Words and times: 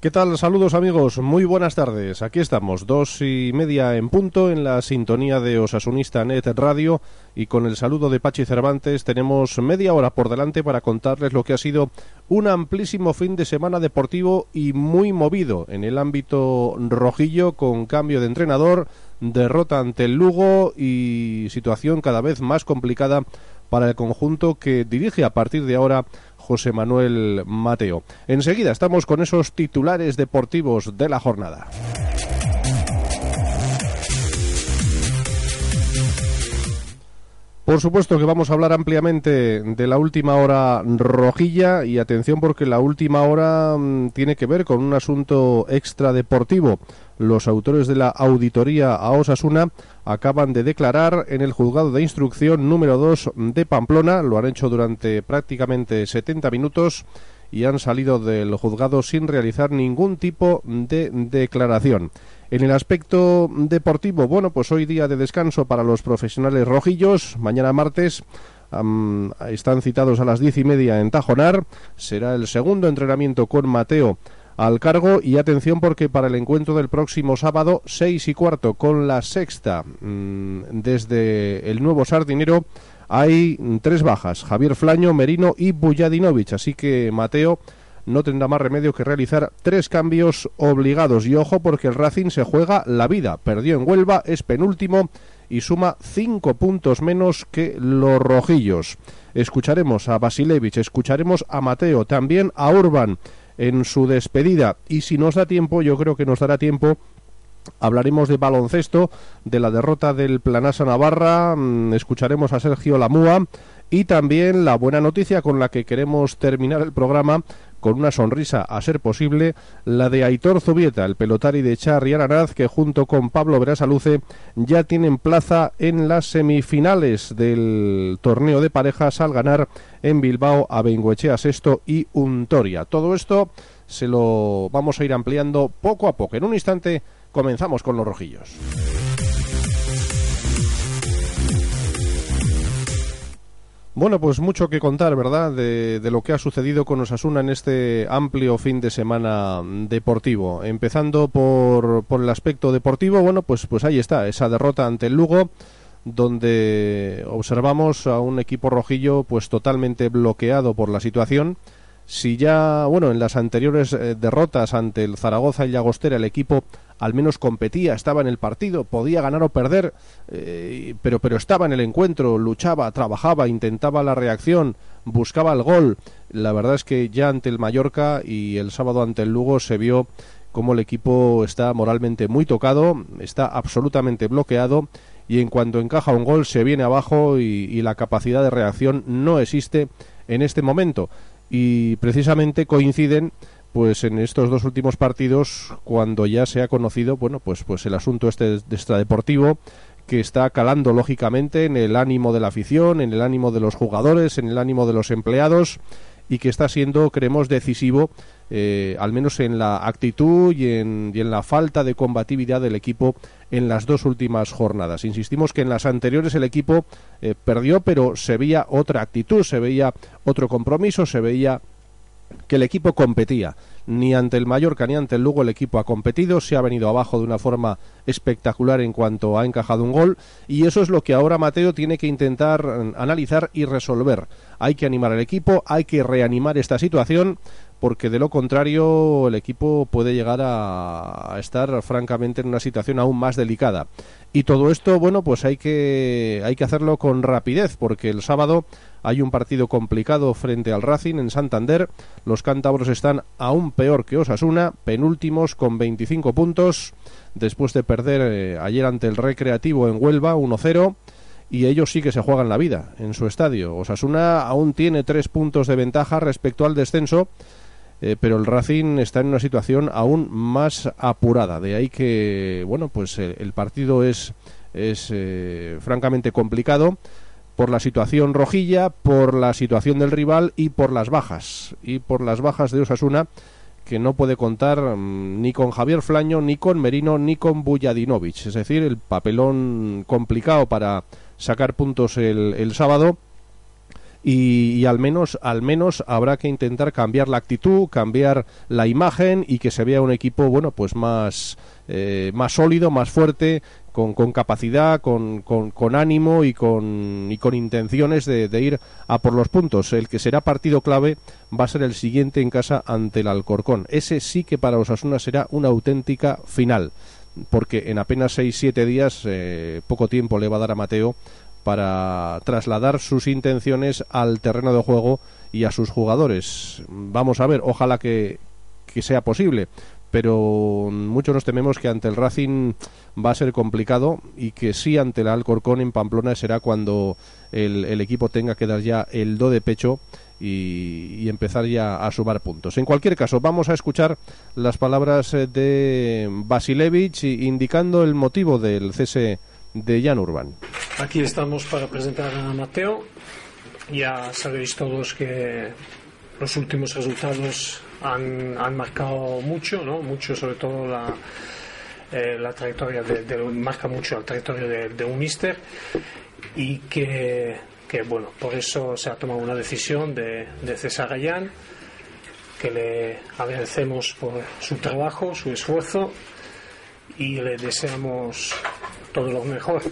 ¿Qué 0.00 0.12
tal? 0.12 0.38
Saludos 0.38 0.74
amigos, 0.74 1.18
muy 1.18 1.44
buenas 1.44 1.74
tardes. 1.74 2.22
Aquí 2.22 2.38
estamos, 2.38 2.86
dos 2.86 3.20
y 3.20 3.50
media 3.52 3.96
en 3.96 4.10
punto 4.10 4.52
en 4.52 4.62
la 4.62 4.80
sintonía 4.80 5.40
de 5.40 5.58
Osasunista 5.58 6.24
Net 6.24 6.46
Radio 6.54 7.02
y 7.34 7.46
con 7.46 7.66
el 7.66 7.74
saludo 7.76 8.08
de 8.08 8.20
Pachi 8.20 8.44
Cervantes 8.44 9.02
tenemos 9.02 9.58
media 9.58 9.92
hora 9.92 10.10
por 10.10 10.28
delante 10.28 10.62
para 10.62 10.82
contarles 10.82 11.32
lo 11.32 11.42
que 11.42 11.52
ha 11.52 11.58
sido 11.58 11.90
un 12.28 12.46
amplísimo 12.46 13.12
fin 13.12 13.34
de 13.34 13.44
semana 13.44 13.80
deportivo 13.80 14.46
y 14.52 14.72
muy 14.72 15.12
movido 15.12 15.66
en 15.68 15.82
el 15.82 15.98
ámbito 15.98 16.76
rojillo 16.78 17.54
con 17.54 17.86
cambio 17.86 18.20
de 18.20 18.26
entrenador, 18.26 18.86
derrota 19.18 19.80
ante 19.80 20.04
el 20.04 20.14
Lugo 20.14 20.74
y 20.76 21.48
situación 21.50 22.02
cada 22.02 22.20
vez 22.20 22.40
más 22.40 22.64
complicada 22.64 23.24
para 23.68 23.88
el 23.88 23.96
conjunto 23.96 24.54
que 24.54 24.84
dirige 24.84 25.24
a 25.24 25.30
partir 25.30 25.64
de 25.64 25.74
ahora 25.74 26.06
José 26.48 26.72
Manuel 26.72 27.42
Mateo. 27.44 28.04
Enseguida 28.26 28.72
estamos 28.72 29.04
con 29.04 29.20
esos 29.20 29.52
titulares 29.52 30.16
deportivos 30.16 30.96
de 30.96 31.10
la 31.10 31.20
jornada. 31.20 31.66
Por 37.68 37.82
supuesto 37.82 38.18
que 38.18 38.24
vamos 38.24 38.48
a 38.48 38.54
hablar 38.54 38.72
ampliamente 38.72 39.60
de 39.60 39.86
la 39.86 39.98
última 39.98 40.36
hora 40.36 40.82
rojilla 40.82 41.84
y 41.84 41.98
atención 41.98 42.40
porque 42.40 42.64
la 42.64 42.78
última 42.78 43.20
hora 43.24 43.76
mm, 43.76 44.08
tiene 44.12 44.36
que 44.36 44.46
ver 44.46 44.64
con 44.64 44.82
un 44.82 44.94
asunto 44.94 45.66
extradeportivo. 45.68 46.78
Los 47.18 47.46
autores 47.46 47.86
de 47.86 47.96
la 47.96 48.08
auditoría 48.08 48.94
a 48.94 49.10
Osasuna 49.10 49.68
acaban 50.06 50.54
de 50.54 50.62
declarar 50.62 51.26
en 51.28 51.42
el 51.42 51.52
juzgado 51.52 51.92
de 51.92 52.00
instrucción 52.00 52.70
número 52.70 52.96
2 52.96 53.32
de 53.36 53.66
Pamplona, 53.66 54.22
lo 54.22 54.38
han 54.38 54.46
hecho 54.46 54.70
durante 54.70 55.20
prácticamente 55.20 56.06
70 56.06 56.50
minutos 56.50 57.04
y 57.50 57.64
han 57.64 57.78
salido 57.78 58.18
del 58.18 58.54
juzgado 58.56 59.02
sin 59.02 59.28
realizar 59.28 59.70
ningún 59.70 60.16
tipo 60.16 60.62
de 60.64 61.10
declaración. 61.10 62.10
En 62.50 62.62
el 62.62 62.70
aspecto 62.70 63.50
deportivo, 63.52 64.26
bueno, 64.26 64.50
pues 64.50 64.72
hoy 64.72 64.86
día 64.86 65.08
de 65.08 65.16
descanso 65.16 65.66
para 65.66 65.82
los 65.82 66.02
profesionales 66.02 66.66
rojillos, 66.66 67.36
mañana 67.38 67.72
martes 67.72 68.22
están 69.48 69.82
citados 69.82 70.20
a 70.20 70.24
las 70.24 70.40
diez 70.40 70.58
y 70.58 70.64
media 70.64 71.00
en 71.00 71.10
Tajonar, 71.10 71.64
será 71.96 72.34
el 72.34 72.46
segundo 72.46 72.88
entrenamiento 72.88 73.46
con 73.46 73.68
Mateo 73.68 74.18
al 74.58 74.80
cargo 74.80 75.20
y 75.22 75.38
atención 75.38 75.80
porque 75.80 76.08
para 76.08 76.26
el 76.26 76.34
encuentro 76.34 76.74
del 76.74 76.88
próximo 76.88 77.36
sábado 77.36 77.80
seis 77.86 78.26
y 78.26 78.34
cuarto 78.34 78.74
con 78.74 79.06
la 79.06 79.22
sexta 79.22 79.84
mm, 79.84 80.62
desde 80.72 81.70
el 81.70 81.80
nuevo 81.80 82.04
Sardinero 82.04 82.64
hay 83.08 83.58
tres 83.82 84.02
bajas, 84.02 84.44
Javier 84.44 84.74
Flaño, 84.76 85.14
Merino 85.14 85.54
y 85.56 85.72
Bujadinovic, 85.72 86.52
así 86.52 86.74
que 86.74 87.10
Mateo 87.12 87.58
no 88.06 88.22
tendrá 88.22 88.48
más 88.48 88.60
remedio 88.60 88.92
que 88.92 89.04
realizar 89.04 89.52
tres 89.62 89.88
cambios 89.88 90.48
obligados 90.56 91.26
y 91.26 91.34
ojo 91.34 91.60
porque 91.60 91.88
el 91.88 91.94
Racing 91.94 92.30
se 92.30 92.42
juega 92.42 92.82
la 92.86 93.06
vida, 93.06 93.36
perdió 93.36 93.76
en 93.76 93.88
Huelva, 93.88 94.22
es 94.24 94.42
penúltimo 94.42 95.10
y 95.50 95.60
suma 95.60 95.96
cinco 96.00 96.54
puntos 96.54 97.02
menos 97.02 97.46
que 97.50 97.76
los 97.78 98.18
rojillos. 98.18 98.98
Escucharemos 99.34 100.08
a 100.08 100.18
Basilevich, 100.18 100.78
escucharemos 100.78 101.44
a 101.48 101.60
Mateo, 101.60 102.06
también 102.06 102.52
a 102.54 102.70
Urban 102.70 103.18
en 103.56 103.84
su 103.84 104.06
despedida. 104.06 104.76
Y 104.88 105.02
si 105.02 105.18
nos 105.18 105.34
da 105.34 105.46
tiempo, 105.46 105.82
yo 105.82 105.96
creo 105.96 106.16
que 106.16 106.26
nos 106.26 106.40
dará 106.40 106.58
tiempo 106.58 106.98
Hablaremos 107.80 108.28
de 108.28 108.36
baloncesto, 108.36 109.10
de 109.44 109.60
la 109.60 109.70
derrota 109.70 110.14
del 110.14 110.40
Planasa 110.40 110.84
Navarra, 110.84 111.54
mm, 111.56 111.94
escucharemos 111.94 112.52
a 112.52 112.60
Sergio 112.60 112.98
Lamúa 112.98 113.46
y 113.90 114.04
también 114.04 114.64
la 114.64 114.76
buena 114.76 115.00
noticia 115.00 115.42
con 115.42 115.58
la 115.58 115.70
que 115.70 115.84
queremos 115.84 116.36
terminar 116.36 116.82
el 116.82 116.92
programa 116.92 117.42
con 117.80 117.94
una 117.94 118.10
sonrisa 118.10 118.62
a 118.62 118.80
ser 118.82 119.00
posible, 119.00 119.54
la 119.84 120.10
de 120.10 120.24
Aitor 120.24 120.60
Zubieta, 120.60 121.04
el 121.04 121.16
pelotari 121.16 121.62
de 121.62 121.76
Charri 121.76 122.12
Aranaz, 122.12 122.54
que 122.54 122.66
junto 122.66 123.06
con 123.06 123.30
Pablo 123.30 123.58
Verasaluce 123.60 124.20
ya 124.56 124.84
tienen 124.84 125.18
plaza 125.18 125.72
en 125.78 126.08
las 126.08 126.26
semifinales 126.26 127.34
del 127.36 128.18
torneo 128.20 128.60
de 128.60 128.70
parejas 128.70 129.20
al 129.20 129.32
ganar 129.32 129.68
en 130.02 130.20
Bilbao 130.20 130.66
a 130.70 130.82
Bengoechea 130.82 131.38
Sexto 131.38 131.82
y 131.86 132.08
Untoria. 132.12 132.84
Todo 132.84 133.14
esto 133.14 133.50
se 133.86 134.06
lo 134.06 134.68
vamos 134.70 135.00
a 135.00 135.04
ir 135.04 135.12
ampliando 135.12 135.72
poco 135.80 136.08
a 136.08 136.16
poco. 136.16 136.36
En 136.36 136.44
un 136.44 136.54
instante 136.54 137.02
comenzamos 137.32 137.82
con 137.82 137.96
los 137.96 138.06
rojillos. 138.06 138.56
Bueno, 143.98 144.20
pues 144.20 144.38
mucho 144.38 144.68
que 144.68 144.78
contar, 144.78 145.16
¿verdad?, 145.16 145.50
de, 145.50 146.00
lo 146.12 146.22
que 146.22 146.32
ha 146.32 146.38
sucedido 146.38 146.84
con 146.84 147.00
Osasuna 147.00 147.40
en 147.40 147.50
este 147.50 148.06
amplio 148.08 148.56
fin 148.56 148.80
de 148.80 148.90
semana 148.90 149.60
deportivo. 149.88 150.62
Empezando 150.62 151.26
por, 151.26 152.04
por 152.04 152.22
el 152.22 152.28
aspecto 152.28 152.70
deportivo, 152.70 153.20
bueno, 153.22 153.42
pues, 153.42 153.66
pues 153.66 153.82
ahí 153.82 153.98
está, 153.98 154.28
esa 154.28 154.48
derrota 154.48 154.86
ante 154.86 155.06
el 155.06 155.14
Lugo, 155.14 155.50
donde 156.04 157.26
observamos 157.28 158.06
a 158.06 158.20
un 158.20 158.38
equipo 158.38 158.70
rojillo 158.70 159.24
pues 159.24 159.48
totalmente 159.48 160.08
bloqueado 160.10 160.74
por 160.74 160.90
la 160.90 161.00
situación. 161.00 161.56
Si 162.06 162.36
ya, 162.36 162.86
bueno, 162.86 163.10
en 163.10 163.18
las 163.18 163.34
anteriores 163.34 163.92
eh, 163.92 164.14
derrotas 164.14 164.74
ante 164.74 165.04
el 165.04 165.16
Zaragoza 165.16 165.66
y 165.66 165.72
Llagostera 165.72 166.16
el 166.16 166.24
equipo 166.24 166.62
al 166.98 167.14
menos 167.14 167.38
competía, 167.38 167.94
estaba 167.94 168.20
en 168.20 168.26
el 168.26 168.38
partido, 168.38 168.84
podía 168.84 169.20
ganar 169.20 169.42
o 169.42 169.48
perder, 169.48 169.94
eh, 170.28 170.94
pero, 171.02 171.18
pero 171.20 171.36
estaba 171.36 171.66
en 171.66 171.72
el 171.72 171.80
encuentro, 171.80 172.38
luchaba, 172.38 172.90
trabajaba, 172.92 173.48
intentaba 173.48 174.02
la 174.02 174.14
reacción, 174.14 174.76
buscaba 175.04 175.52
el 175.52 175.62
gol. 175.62 175.96
La 176.30 176.52
verdad 176.52 176.74
es 176.74 176.84
que 176.84 177.08
ya 177.08 177.28
ante 177.28 177.48
el 177.48 177.58
Mallorca 177.58 178.20
y 178.24 178.56
el 178.58 178.70
sábado 178.70 179.02
ante 179.02 179.22
el 179.22 179.32
Lugo 179.32 179.60
se 179.60 179.78
vio 179.78 180.06
cómo 180.52 180.72
el 180.72 180.80
equipo 180.80 181.44
está 181.44 181.72
moralmente 181.72 182.26
muy 182.26 182.44
tocado, 182.44 183.04
está 183.20 183.46
absolutamente 183.46 184.26
bloqueado 184.26 184.88
y 185.28 185.40
en 185.40 185.48
cuanto 185.48 185.78
encaja 185.78 186.12
un 186.12 186.24
gol 186.24 186.46
se 186.46 186.64
viene 186.64 186.82
abajo 186.82 187.38
y, 187.38 187.44
y 187.44 187.82
la 187.82 187.94
capacidad 187.94 188.42
de 188.42 188.50
reacción 188.50 189.04
no 189.06 189.38
existe 189.38 189.88
en 190.26 190.42
este 190.42 190.62
momento. 190.62 191.10
Y 191.50 191.96
precisamente 191.96 192.66
coinciden 192.66 193.32
pues 193.78 194.02
en 194.02 194.18
estos 194.18 194.50
dos 194.50 194.64
últimos 194.64 194.96
partidos 194.96 195.72
cuando 195.84 196.26
ya 196.26 196.46
se 196.46 196.62
ha 196.62 196.66
conocido 196.66 197.16
bueno 197.16 197.38
pues 197.38 197.62
pues 197.62 197.86
el 197.86 197.94
asunto 197.94 198.28
este 198.28 198.58
de 198.58 198.74
extradeportivo 198.74 199.58
que 200.08 200.18
está 200.18 200.50
calando 200.50 200.92
lógicamente 200.92 201.64
en 201.64 201.76
el 201.76 201.94
ánimo 201.94 202.32
de 202.32 202.40
la 202.40 202.48
afición, 202.48 203.00
en 203.00 203.12
el 203.12 203.22
ánimo 203.22 203.52
de 203.52 203.60
los 203.60 203.76
jugadores, 203.76 204.36
en 204.38 204.48
el 204.48 204.58
ánimo 204.58 204.84
de 204.84 204.94
los 204.94 205.12
empleados 205.12 205.78
y 206.28 206.38
que 206.38 206.48
está 206.48 206.68
siendo, 206.68 207.08
creemos, 207.10 207.48
decisivo, 207.48 208.10
eh, 208.50 208.96
al 208.98 209.12
menos 209.12 209.38
en 209.38 209.60
la 209.60 209.86
actitud 209.86 210.52
y 210.56 210.72
en, 210.72 211.12
y 211.14 211.20
en, 211.20 211.30
la 211.30 211.44
falta 211.44 211.84
de 211.84 211.94
combatividad 211.94 212.60
del 212.60 212.74
equipo 212.74 213.14
en 213.52 213.68
las 213.68 213.86
dos 213.86 214.04
últimas 214.06 214.50
jornadas. 214.50 215.04
Insistimos 215.04 215.52
que 215.52 215.60
en 215.60 215.68
las 215.68 215.86
anteriores 215.86 216.34
el 216.34 216.42
equipo 216.42 216.84
eh, 217.22 217.36
perdió, 217.44 217.82
pero 217.82 218.16
se 218.16 218.38
veía 218.38 218.66
otra 218.68 219.02
actitud, 219.02 219.44
se 219.44 219.60
veía 219.60 219.94
otro 220.24 220.48
compromiso, 220.48 221.06
se 221.06 221.20
veía 221.20 221.60
que 222.46 222.56
el 222.56 222.62
equipo 222.62 222.94
competía. 222.94 223.56
Ni 223.86 224.14
ante 224.14 224.36
el 224.36 224.46
Mallorca 224.46 224.86
ni 224.86 224.96
ante 224.96 225.16
el 225.16 225.22
Lugo 225.22 225.42
el 225.42 225.48
equipo 225.48 225.78
ha 225.78 225.84
competido, 225.84 226.40
se 226.40 226.56
ha 226.56 226.60
venido 226.60 226.88
abajo 226.88 227.18
de 227.18 227.24
una 227.24 227.38
forma 227.38 227.78
espectacular 228.06 228.80
en 228.80 228.92
cuanto 228.92 229.38
ha 229.38 229.46
encajado 229.46 229.82
un 229.82 229.92
gol 229.92 230.18
y 230.46 230.66
eso 230.66 230.82
es 230.82 230.90
lo 230.90 231.02
que 231.02 231.14
ahora 231.14 231.38
Mateo 231.38 231.72
tiene 231.72 231.96
que 231.96 232.06
intentar 232.06 232.66
mm, 232.66 232.94
analizar 232.96 233.50
y 233.54 233.64
resolver. 233.64 234.28
Hay 234.58 234.74
que 234.74 234.86
animar 234.86 235.12
al 235.12 235.20
equipo, 235.20 235.62
hay 235.66 235.84
que 235.84 236.02
reanimar 236.02 236.58
esta 236.58 236.78
situación 236.78 237.38
porque 237.80 238.10
de 238.10 238.18
lo 238.18 238.28
contrario 238.28 239.28
el 239.28 239.34
equipo 239.34 239.86
puede 239.90 240.14
llegar 240.14 240.40
a, 240.42 241.36
estar 241.38 241.82
francamente 241.82 242.40
en 242.40 242.48
una 242.48 242.60
situación 242.60 242.98
aún 242.98 243.16
más 243.16 243.36
delicada. 243.36 243.86
Y 244.32 244.42
todo 244.42 244.70
esto, 244.70 244.98
bueno, 244.98 245.22
pues 245.22 245.44
hay 245.44 245.56
que, 245.56 246.42
hay 246.44 246.56
que 246.56 246.64
hacerlo 246.64 246.96
con 246.96 247.22
rapidez, 247.22 247.76
porque 247.76 248.10
el 248.10 248.22
sábado 248.22 248.64
hay 249.02 249.22
un 249.22 249.30
partido 249.30 249.68
complicado 249.68 250.34
frente 250.34 250.72
al 250.72 250.82
Racing 250.82 251.16
en 251.16 251.30
Santander. 251.30 251.88
Los 252.24 252.42
cántabros 252.42 252.88
están 252.88 253.22
aún 253.38 253.72
peor 253.72 254.04
que 254.04 254.18
Osasuna, 254.18 254.74
penúltimos 254.84 255.54
con 255.54 255.78
25 255.78 256.32
puntos, 256.34 256.94
después 257.34 257.72
de 257.72 257.84
perder 257.84 258.20
eh, 258.24 258.58
ayer 258.60 258.84
ante 258.84 259.06
el 259.06 259.16
Recreativo 259.16 259.88
en 259.88 259.96
Huelva 260.02 260.34
1-0 260.36 260.96
y 261.50 261.66
ellos 261.66 261.92
sí 261.92 262.02
que 262.02 262.12
se 262.12 262.20
juegan 262.20 262.48
la 262.48 262.56
vida 262.56 262.92
en 262.98 263.14
su 263.14 263.26
estadio. 263.26 263.76
Osasuna 263.76 264.42
aún 264.42 264.74
tiene 264.74 265.04
tres 265.04 265.28
puntos 265.28 265.66
de 265.66 265.76
ventaja 265.76 266.20
respecto 266.20 266.66
al 266.66 266.74
descenso, 266.74 267.28
eh, 268.00 268.16
pero 268.18 268.36
el 268.36 268.46
Racing 268.46 268.98
está 268.98 269.20
en 269.20 269.26
una 269.26 269.40
situación 269.40 269.90
aún 269.92 270.28
más 270.30 270.92
apurada. 270.98 271.60
De 271.60 271.74
ahí 271.74 271.88
que, 271.88 272.64
bueno, 272.66 272.88
pues 272.88 273.18
eh, 273.18 273.36
el 273.38 273.52
partido 273.52 274.04
es, 274.04 274.34
es 274.72 275.08
eh, 275.12 275.78
francamente 275.80 276.32
complicado 276.32 276.98
por 277.56 277.70
la 277.70 277.80
situación 277.80 278.34
rojilla, 278.34 278.90
por 278.90 279.34
la 279.34 279.52
situación 279.52 279.98
del 279.98 280.12
rival 280.12 280.52
y 280.54 280.68
por 280.68 280.92
las 280.92 281.10
bajas. 281.10 281.74
Y 281.82 281.98
por 281.98 282.20
las 282.20 282.40
bajas 282.40 282.70
de 282.70 282.82
Osasuna 282.82 283.26
que 283.84 283.98
no 283.98 284.12
puede 284.12 284.36
contar 284.36 284.80
mm, 284.80 285.40
ni 285.40 285.52
con 285.52 285.70
Javier 285.70 286.02
Flaño, 286.02 286.40
ni 286.40 286.56
con 286.56 286.78
Merino, 286.78 287.18
ni 287.18 287.36
con 287.36 287.64
Bujadinovic. 287.64 288.46
Es 288.46 288.54
decir, 288.54 288.82
el 288.82 288.98
papelón 288.98 290.04
complicado 290.06 290.66
para 290.66 291.04
sacar 291.36 291.74
puntos 291.74 292.16
el, 292.18 292.54
el 292.58 292.74
sábado. 292.74 293.16
Y, 294.22 294.84
al 294.84 294.98
menos 294.98 295.38
al 295.42 295.62
menos 295.62 296.02
habrá 296.06 296.36
que 296.36 296.48
intentar 296.48 296.92
cambiar 296.92 297.28
la 297.28 297.36
actitud, 297.36 297.88
cambiar 297.88 298.46
la 298.68 298.86
imagen 298.86 299.44
y 299.46 299.58
que 299.58 299.70
se 299.70 299.84
vea 299.84 300.02
un 300.02 300.10
equipo 300.10 300.48
bueno 300.48 300.72
pues 300.72 300.96
más 300.96 301.56
eh, 301.86 302.32
más 302.34 302.52
sólido, 302.52 302.90
más 302.90 303.10
fuerte, 303.10 303.62
con, 303.92 304.12
con 304.14 304.30
capacidad, 304.30 305.00
con, 305.00 305.42
con, 305.42 305.94
ánimo 305.96 306.44
y 306.44 306.52
con, 306.52 307.28
y 307.30 307.38
con 307.38 307.54
intenciones 307.54 308.26
de, 308.26 308.60
ir 308.60 308.78
a 309.08 309.18
por 309.18 309.32
los 309.32 309.48
puntos. 309.48 309.92
El 309.92 310.08
que 310.08 310.18
será 310.18 310.40
partido 310.42 310.82
clave 310.82 311.16
va 311.58 311.64
a 311.64 311.68
ser 311.68 311.82
el 311.82 311.94
siguiente 311.94 312.40
en 312.40 312.50
casa 312.50 312.84
ante 312.86 313.20
el 313.20 313.26
Alcorcón. 313.26 313.86
Ese 313.88 314.20
sí 314.20 314.44
que 314.44 314.58
para 314.58 314.78
Osasuna 314.78 315.18
será 315.18 315.48
una 315.50 315.68
auténtica 315.68 316.38
final 316.46 316.92
porque 317.50 317.84
en 317.86 317.98
apenas 317.98 318.36
6-7 318.38 318.84
días, 318.84 319.22
eh, 319.24 319.80
poco 319.86 320.08
tiempo 320.08 320.38
le 320.38 320.48
va 320.48 320.56
a 320.56 320.60
dar 320.60 320.72
a 320.72 320.74
Mateo 320.74 321.14
para 321.68 322.40
trasladar 322.44 322.98
sus 322.98 323.26
intenciones 323.26 324.02
al 324.08 324.40
terreno 324.40 324.72
de 324.72 324.82
juego 324.82 325.20
y 325.52 325.64
a 325.64 325.70
sus 325.70 325.90
jugadores. 325.90 326.82
Vamos 326.88 327.40
a 327.40 327.46
ver, 327.46 327.60
ojalá 327.62 327.98
que, 327.98 328.38
que 328.86 329.02
sea 329.02 329.20
posible, 329.20 329.68
pero 330.10 330.88
muchos 330.90 331.34
nos 331.34 331.44
tememos 331.44 331.78
que 331.78 331.88
ante 331.88 332.08
el 332.08 332.16
Racing 332.16 332.72
va 333.22 333.32
a 333.32 333.34
ser 333.34 333.52
complicado 333.52 334.18
y 334.34 334.52
que 334.52 334.72
sí 334.72 334.96
ante 334.96 335.20
el 335.20 335.28
Alcorcón 335.28 335.82
en 335.82 335.92
Pamplona 335.92 336.34
será 336.36 336.60
cuando 336.60 337.18
el, 337.52 338.00
equipo 338.00 338.30
tenga 338.30 338.54
que 338.54 338.66
dar 338.66 338.80
ya 338.80 339.06
el 339.12 339.36
do 339.36 339.50
de 339.50 339.60
pecho 339.60 340.00
y, 340.40 341.28
empezar 341.28 341.66
ya 341.66 341.96
a 341.96 342.10
sumar 342.12 342.40
puntos. 342.40 342.78
En 342.78 342.86
cualquier 342.86 343.14
caso, 343.14 343.40
vamos 343.40 343.68
a 343.68 343.74
escuchar 343.74 344.16
las 344.54 344.78
palabras 344.78 345.34
eh, 345.34 345.46
de 345.46 346.28
Basilevich 346.30 347.24
indicando 347.24 348.02
el 348.04 348.14
motivo 348.14 348.58
del 348.58 348.94
cese 348.94 349.38
de 349.84 350.02
Jan 350.02 350.18
Urban. 350.18 350.54
Aquí 350.98 351.20
estamos 351.20 351.64
para 351.66 351.86
presentar 351.86 352.34
a 352.34 352.52
Mateo. 352.52 353.04
Ya 353.92 354.32
sabéis 354.32 354.74
todos 354.76 355.14
que 355.14 355.68
los 356.40 356.56
últimos 356.56 356.94
resultados 356.94 357.80
han, 358.02 358.56
han 358.58 358.76
marcado 358.76 359.40
mucho, 359.40 359.82
¿no? 359.84 360.02
Mucho, 360.02 360.36
sobre 360.36 360.54
todo 360.54 360.86
la, 360.86 361.14
eh, 362.12 362.36
la 362.38 362.52
trayectoria 362.52 363.02
de, 363.02 363.36
marca 363.38 363.88
mucho 363.88 364.18
la 364.18 364.24
trayectoria 364.24 364.66
de, 364.66 364.88
de 364.90 365.04
un 365.04 365.18
mister 365.18 365.56
y 366.54 366.78
que 366.80 367.56
que 367.88 368.02
bueno, 368.02 368.28
por 368.38 368.54
eso 368.54 368.96
se 368.96 369.08
ha 369.08 369.14
tomado 369.14 369.40
una 369.40 369.54
decisión 369.54 370.14
de, 370.14 370.46
de 370.60 370.76
César 370.76 371.08
Gallán, 371.08 371.50
que 372.60 372.70
le 372.70 373.18
agradecemos 373.38 374.14
por 374.20 374.42
su 374.60 374.76
trabajo, 374.76 375.34
su 375.34 375.50
esfuerzo 375.50 376.12
y 377.16 377.36
le 377.36 377.56
deseamos 377.56 378.54
todo 379.12 379.32
lo 379.32 379.44
mejor. 379.44 379.82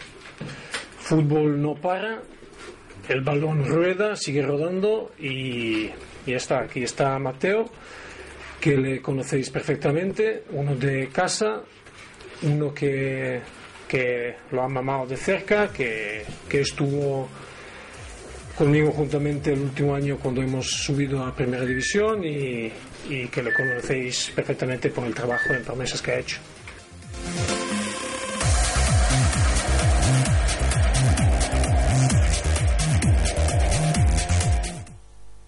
Fútbol 0.98 1.60
no 1.60 1.74
para, 1.74 2.20
el 3.08 3.20
balón 3.20 3.64
rueda, 3.64 4.16
sigue 4.16 4.42
rodando 4.42 5.12
y, 5.18 5.90
y 6.26 6.32
está, 6.32 6.60
aquí 6.60 6.82
está 6.82 7.18
Mateo, 7.18 7.70
que 8.60 8.76
le 8.76 9.00
conocéis 9.00 9.50
perfectamente, 9.50 10.44
uno 10.50 10.74
de 10.74 11.08
casa, 11.08 11.62
uno 12.42 12.74
que, 12.74 13.40
que 13.86 14.34
lo 14.50 14.62
ha 14.62 14.68
mamado 14.68 15.06
de 15.06 15.16
cerca, 15.16 15.72
que, 15.72 16.24
que 16.48 16.60
estuvo 16.60 17.28
conmigo 18.56 18.90
juntamente 18.90 19.52
el 19.52 19.60
último 19.60 19.94
año 19.94 20.18
cuando 20.18 20.42
hemos 20.42 20.66
subido 20.66 21.24
a 21.24 21.34
Primera 21.34 21.64
División 21.64 22.24
y, 22.24 22.72
y 23.08 23.28
que 23.28 23.42
le 23.42 23.52
conocéis 23.52 24.32
perfectamente 24.34 24.90
por 24.90 25.06
el 25.06 25.14
trabajo 25.14 25.52
en 25.52 25.62
promesas 25.62 26.00
que 26.00 26.10
ha 26.12 26.18
hecho. 26.18 26.38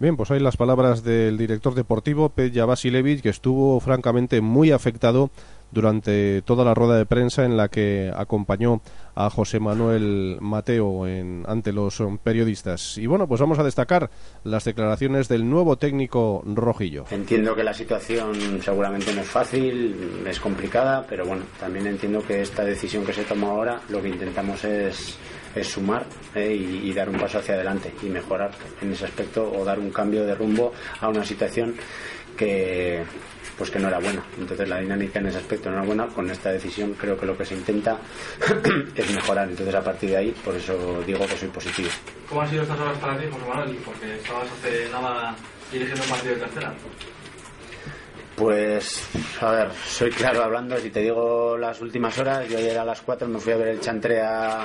Bien, 0.00 0.16
pues 0.16 0.30
hay 0.30 0.38
las 0.38 0.56
palabras 0.56 1.02
del 1.02 1.36
director 1.36 1.74
deportivo, 1.74 2.28
Peja 2.28 2.64
Basilevich, 2.64 3.20
que 3.20 3.30
estuvo 3.30 3.80
francamente 3.80 4.40
muy 4.40 4.70
afectado 4.70 5.30
durante 5.72 6.40
toda 6.42 6.64
la 6.64 6.72
rueda 6.72 6.96
de 6.96 7.04
prensa 7.04 7.44
en 7.44 7.56
la 7.56 7.68
que 7.68 8.12
acompañó 8.14 8.80
a 9.16 9.28
José 9.28 9.58
Manuel 9.58 10.38
Mateo 10.40 11.08
en, 11.08 11.42
ante 11.48 11.72
los 11.72 12.00
periodistas. 12.22 12.96
Y 12.96 13.06
bueno, 13.06 13.26
pues 13.26 13.40
vamos 13.40 13.58
a 13.58 13.64
destacar 13.64 14.08
las 14.44 14.64
declaraciones 14.64 15.28
del 15.28 15.50
nuevo 15.50 15.76
técnico 15.76 16.42
rojillo. 16.46 17.04
Entiendo 17.10 17.56
que 17.56 17.64
la 17.64 17.74
situación 17.74 18.62
seguramente 18.62 19.12
no 19.12 19.22
es 19.22 19.28
fácil, 19.28 20.22
es 20.24 20.38
complicada, 20.38 21.04
pero 21.08 21.26
bueno, 21.26 21.42
también 21.58 21.88
entiendo 21.88 22.22
que 22.24 22.42
esta 22.42 22.64
decisión 22.64 23.04
que 23.04 23.12
se 23.12 23.24
toma 23.24 23.48
ahora 23.48 23.80
lo 23.88 24.00
que 24.00 24.10
intentamos 24.10 24.62
es, 24.64 25.18
es 25.60 25.68
sumar 25.68 26.06
eh, 26.34 26.54
y, 26.54 26.92
dar 26.92 27.08
un 27.08 27.16
paso 27.16 27.38
hacia 27.38 27.54
adelante 27.54 27.92
y 28.02 28.06
mejorar 28.06 28.50
en 28.80 28.92
ese 28.92 29.04
aspecto 29.04 29.50
o 29.50 29.64
dar 29.64 29.78
un 29.78 29.90
cambio 29.90 30.24
de 30.24 30.34
rumbo 30.34 30.72
a 31.00 31.08
una 31.08 31.24
situación 31.24 31.74
que 32.36 33.04
pues 33.56 33.70
que 33.72 33.80
no 33.80 33.88
era 33.88 33.98
buena. 33.98 34.24
Entonces 34.38 34.68
la 34.68 34.78
dinámica 34.78 35.18
en 35.18 35.26
ese 35.26 35.38
aspecto 35.38 35.68
no 35.68 35.78
era 35.78 35.84
buena. 35.84 36.06
Con 36.06 36.30
esta 36.30 36.52
decisión 36.52 36.94
creo 36.94 37.18
que 37.18 37.26
lo 37.26 37.36
que 37.36 37.44
se 37.44 37.54
intenta 37.54 37.98
es 38.94 39.14
mejorar. 39.14 39.48
Entonces 39.48 39.74
a 39.74 39.82
partir 39.82 40.10
de 40.10 40.16
ahí, 40.16 40.30
por 40.44 40.54
eso 40.54 41.02
digo 41.04 41.26
que 41.26 41.36
soy 41.36 41.48
positivo. 41.48 41.88
¿Cómo 42.28 42.42
han 42.42 42.50
sido 42.50 42.62
estas 42.62 42.78
horas 42.78 42.98
para 42.98 43.18
ti, 43.18 43.24
José 43.30 43.48
Manuel? 43.48 43.76
Porque 43.84 44.14
estabas 44.14 44.48
hace 44.52 44.88
nada 44.90 45.34
dirigiendo 45.72 46.04
un 46.04 46.10
partido 46.10 46.34
de 46.34 46.40
tercera. 46.40 46.74
Pues, 48.38 49.02
a 49.40 49.50
ver, 49.50 49.68
soy 49.84 50.10
claro 50.10 50.44
hablando. 50.44 50.78
Si 50.78 50.90
te 50.90 51.00
digo 51.00 51.56
las 51.58 51.80
últimas 51.80 52.16
horas, 52.18 52.48
yo 52.48 52.58
ayer 52.58 52.78
a 52.78 52.84
las 52.84 53.00
4 53.02 53.26
me 53.26 53.40
fui 53.40 53.52
a 53.52 53.56
ver 53.56 53.68
el 53.68 53.80
chantre 53.80 54.22
a 54.22 54.64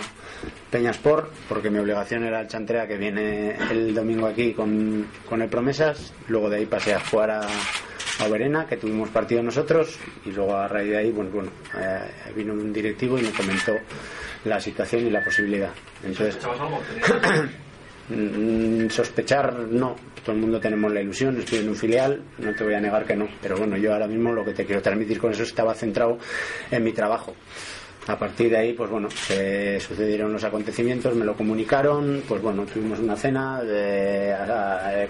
Peñasport, 0.70 1.32
porque 1.50 1.72
mi 1.72 1.80
obligación 1.80 2.24
era 2.24 2.42
el 2.42 2.48
chantrea 2.48 2.88
que 2.88 2.98
viene 2.98 3.56
el 3.72 3.96
domingo 3.96 4.28
aquí 4.28 4.54
con, 4.54 5.08
con 5.28 5.42
el 5.42 5.50
Promesas. 5.50 6.14
Luego 6.28 6.52
de 6.52 6.58
ahí 6.58 6.66
pasé 6.68 6.94
a 6.94 7.00
jugar 7.00 7.32
a, 7.32 7.48
a 8.20 8.28
Verena, 8.28 8.68
que 8.68 8.78
tuvimos 8.78 9.10
partido 9.10 9.42
nosotros, 9.42 9.98
y 10.24 10.32
luego 10.32 10.56
a 10.56 10.68
raíz 10.68 10.92
de 10.92 10.98
ahí, 10.98 11.12
bueno, 11.12 11.32
bueno 11.32 11.50
eh, 11.76 12.32
vino 12.36 12.54
un 12.54 12.72
directivo 12.72 13.18
y 13.18 13.24
me 13.24 13.32
comentó 13.32 13.74
la 14.46 14.60
situación 14.60 15.08
y 15.08 15.10
la 15.10 15.24
posibilidad. 15.24 15.72
Entonces, 16.04 16.38
mm, 18.10 18.90
sospechar 18.90 19.54
no, 19.54 19.96
todo 20.24 20.36
el 20.36 20.42
mundo 20.42 20.60
tenemos 20.60 20.92
la 20.92 21.02
ilusión, 21.02 21.38
estoy 21.38 21.60
en 21.60 21.70
un 21.70 21.76
filial, 21.76 22.22
no 22.40 22.54
te 22.54 22.64
voy 22.64 22.74
a 22.74 22.80
negar 22.80 23.06
que 23.06 23.16
no, 23.16 23.28
pero 23.42 23.58
bueno, 23.58 23.78
yo 23.78 23.94
ahora 23.94 24.08
mismo 24.08 24.32
lo 24.32 24.44
que 24.46 24.54
te 24.54 24.66
quiero 24.66 24.82
transmitir 24.82 25.20
con 25.20 25.32
eso 25.32 25.44
estaba 25.44 25.74
centrado 25.74 26.18
en 26.72 26.84
mi 26.84 26.92
trabajo. 26.94 27.34
A 28.08 28.20
partir 28.20 28.50
de 28.50 28.58
ahí, 28.58 28.74
pues 28.74 28.90
bueno, 28.90 29.10
se 29.10 29.80
sucedieron 29.80 30.34
los 30.34 30.44
acontecimientos, 30.44 31.16
me 31.16 31.24
lo 31.24 31.36
comunicaron, 31.36 32.22
pues 32.28 32.42
bueno, 32.42 32.66
tuvimos 32.66 33.00
una 33.00 33.16
cena 33.16 33.62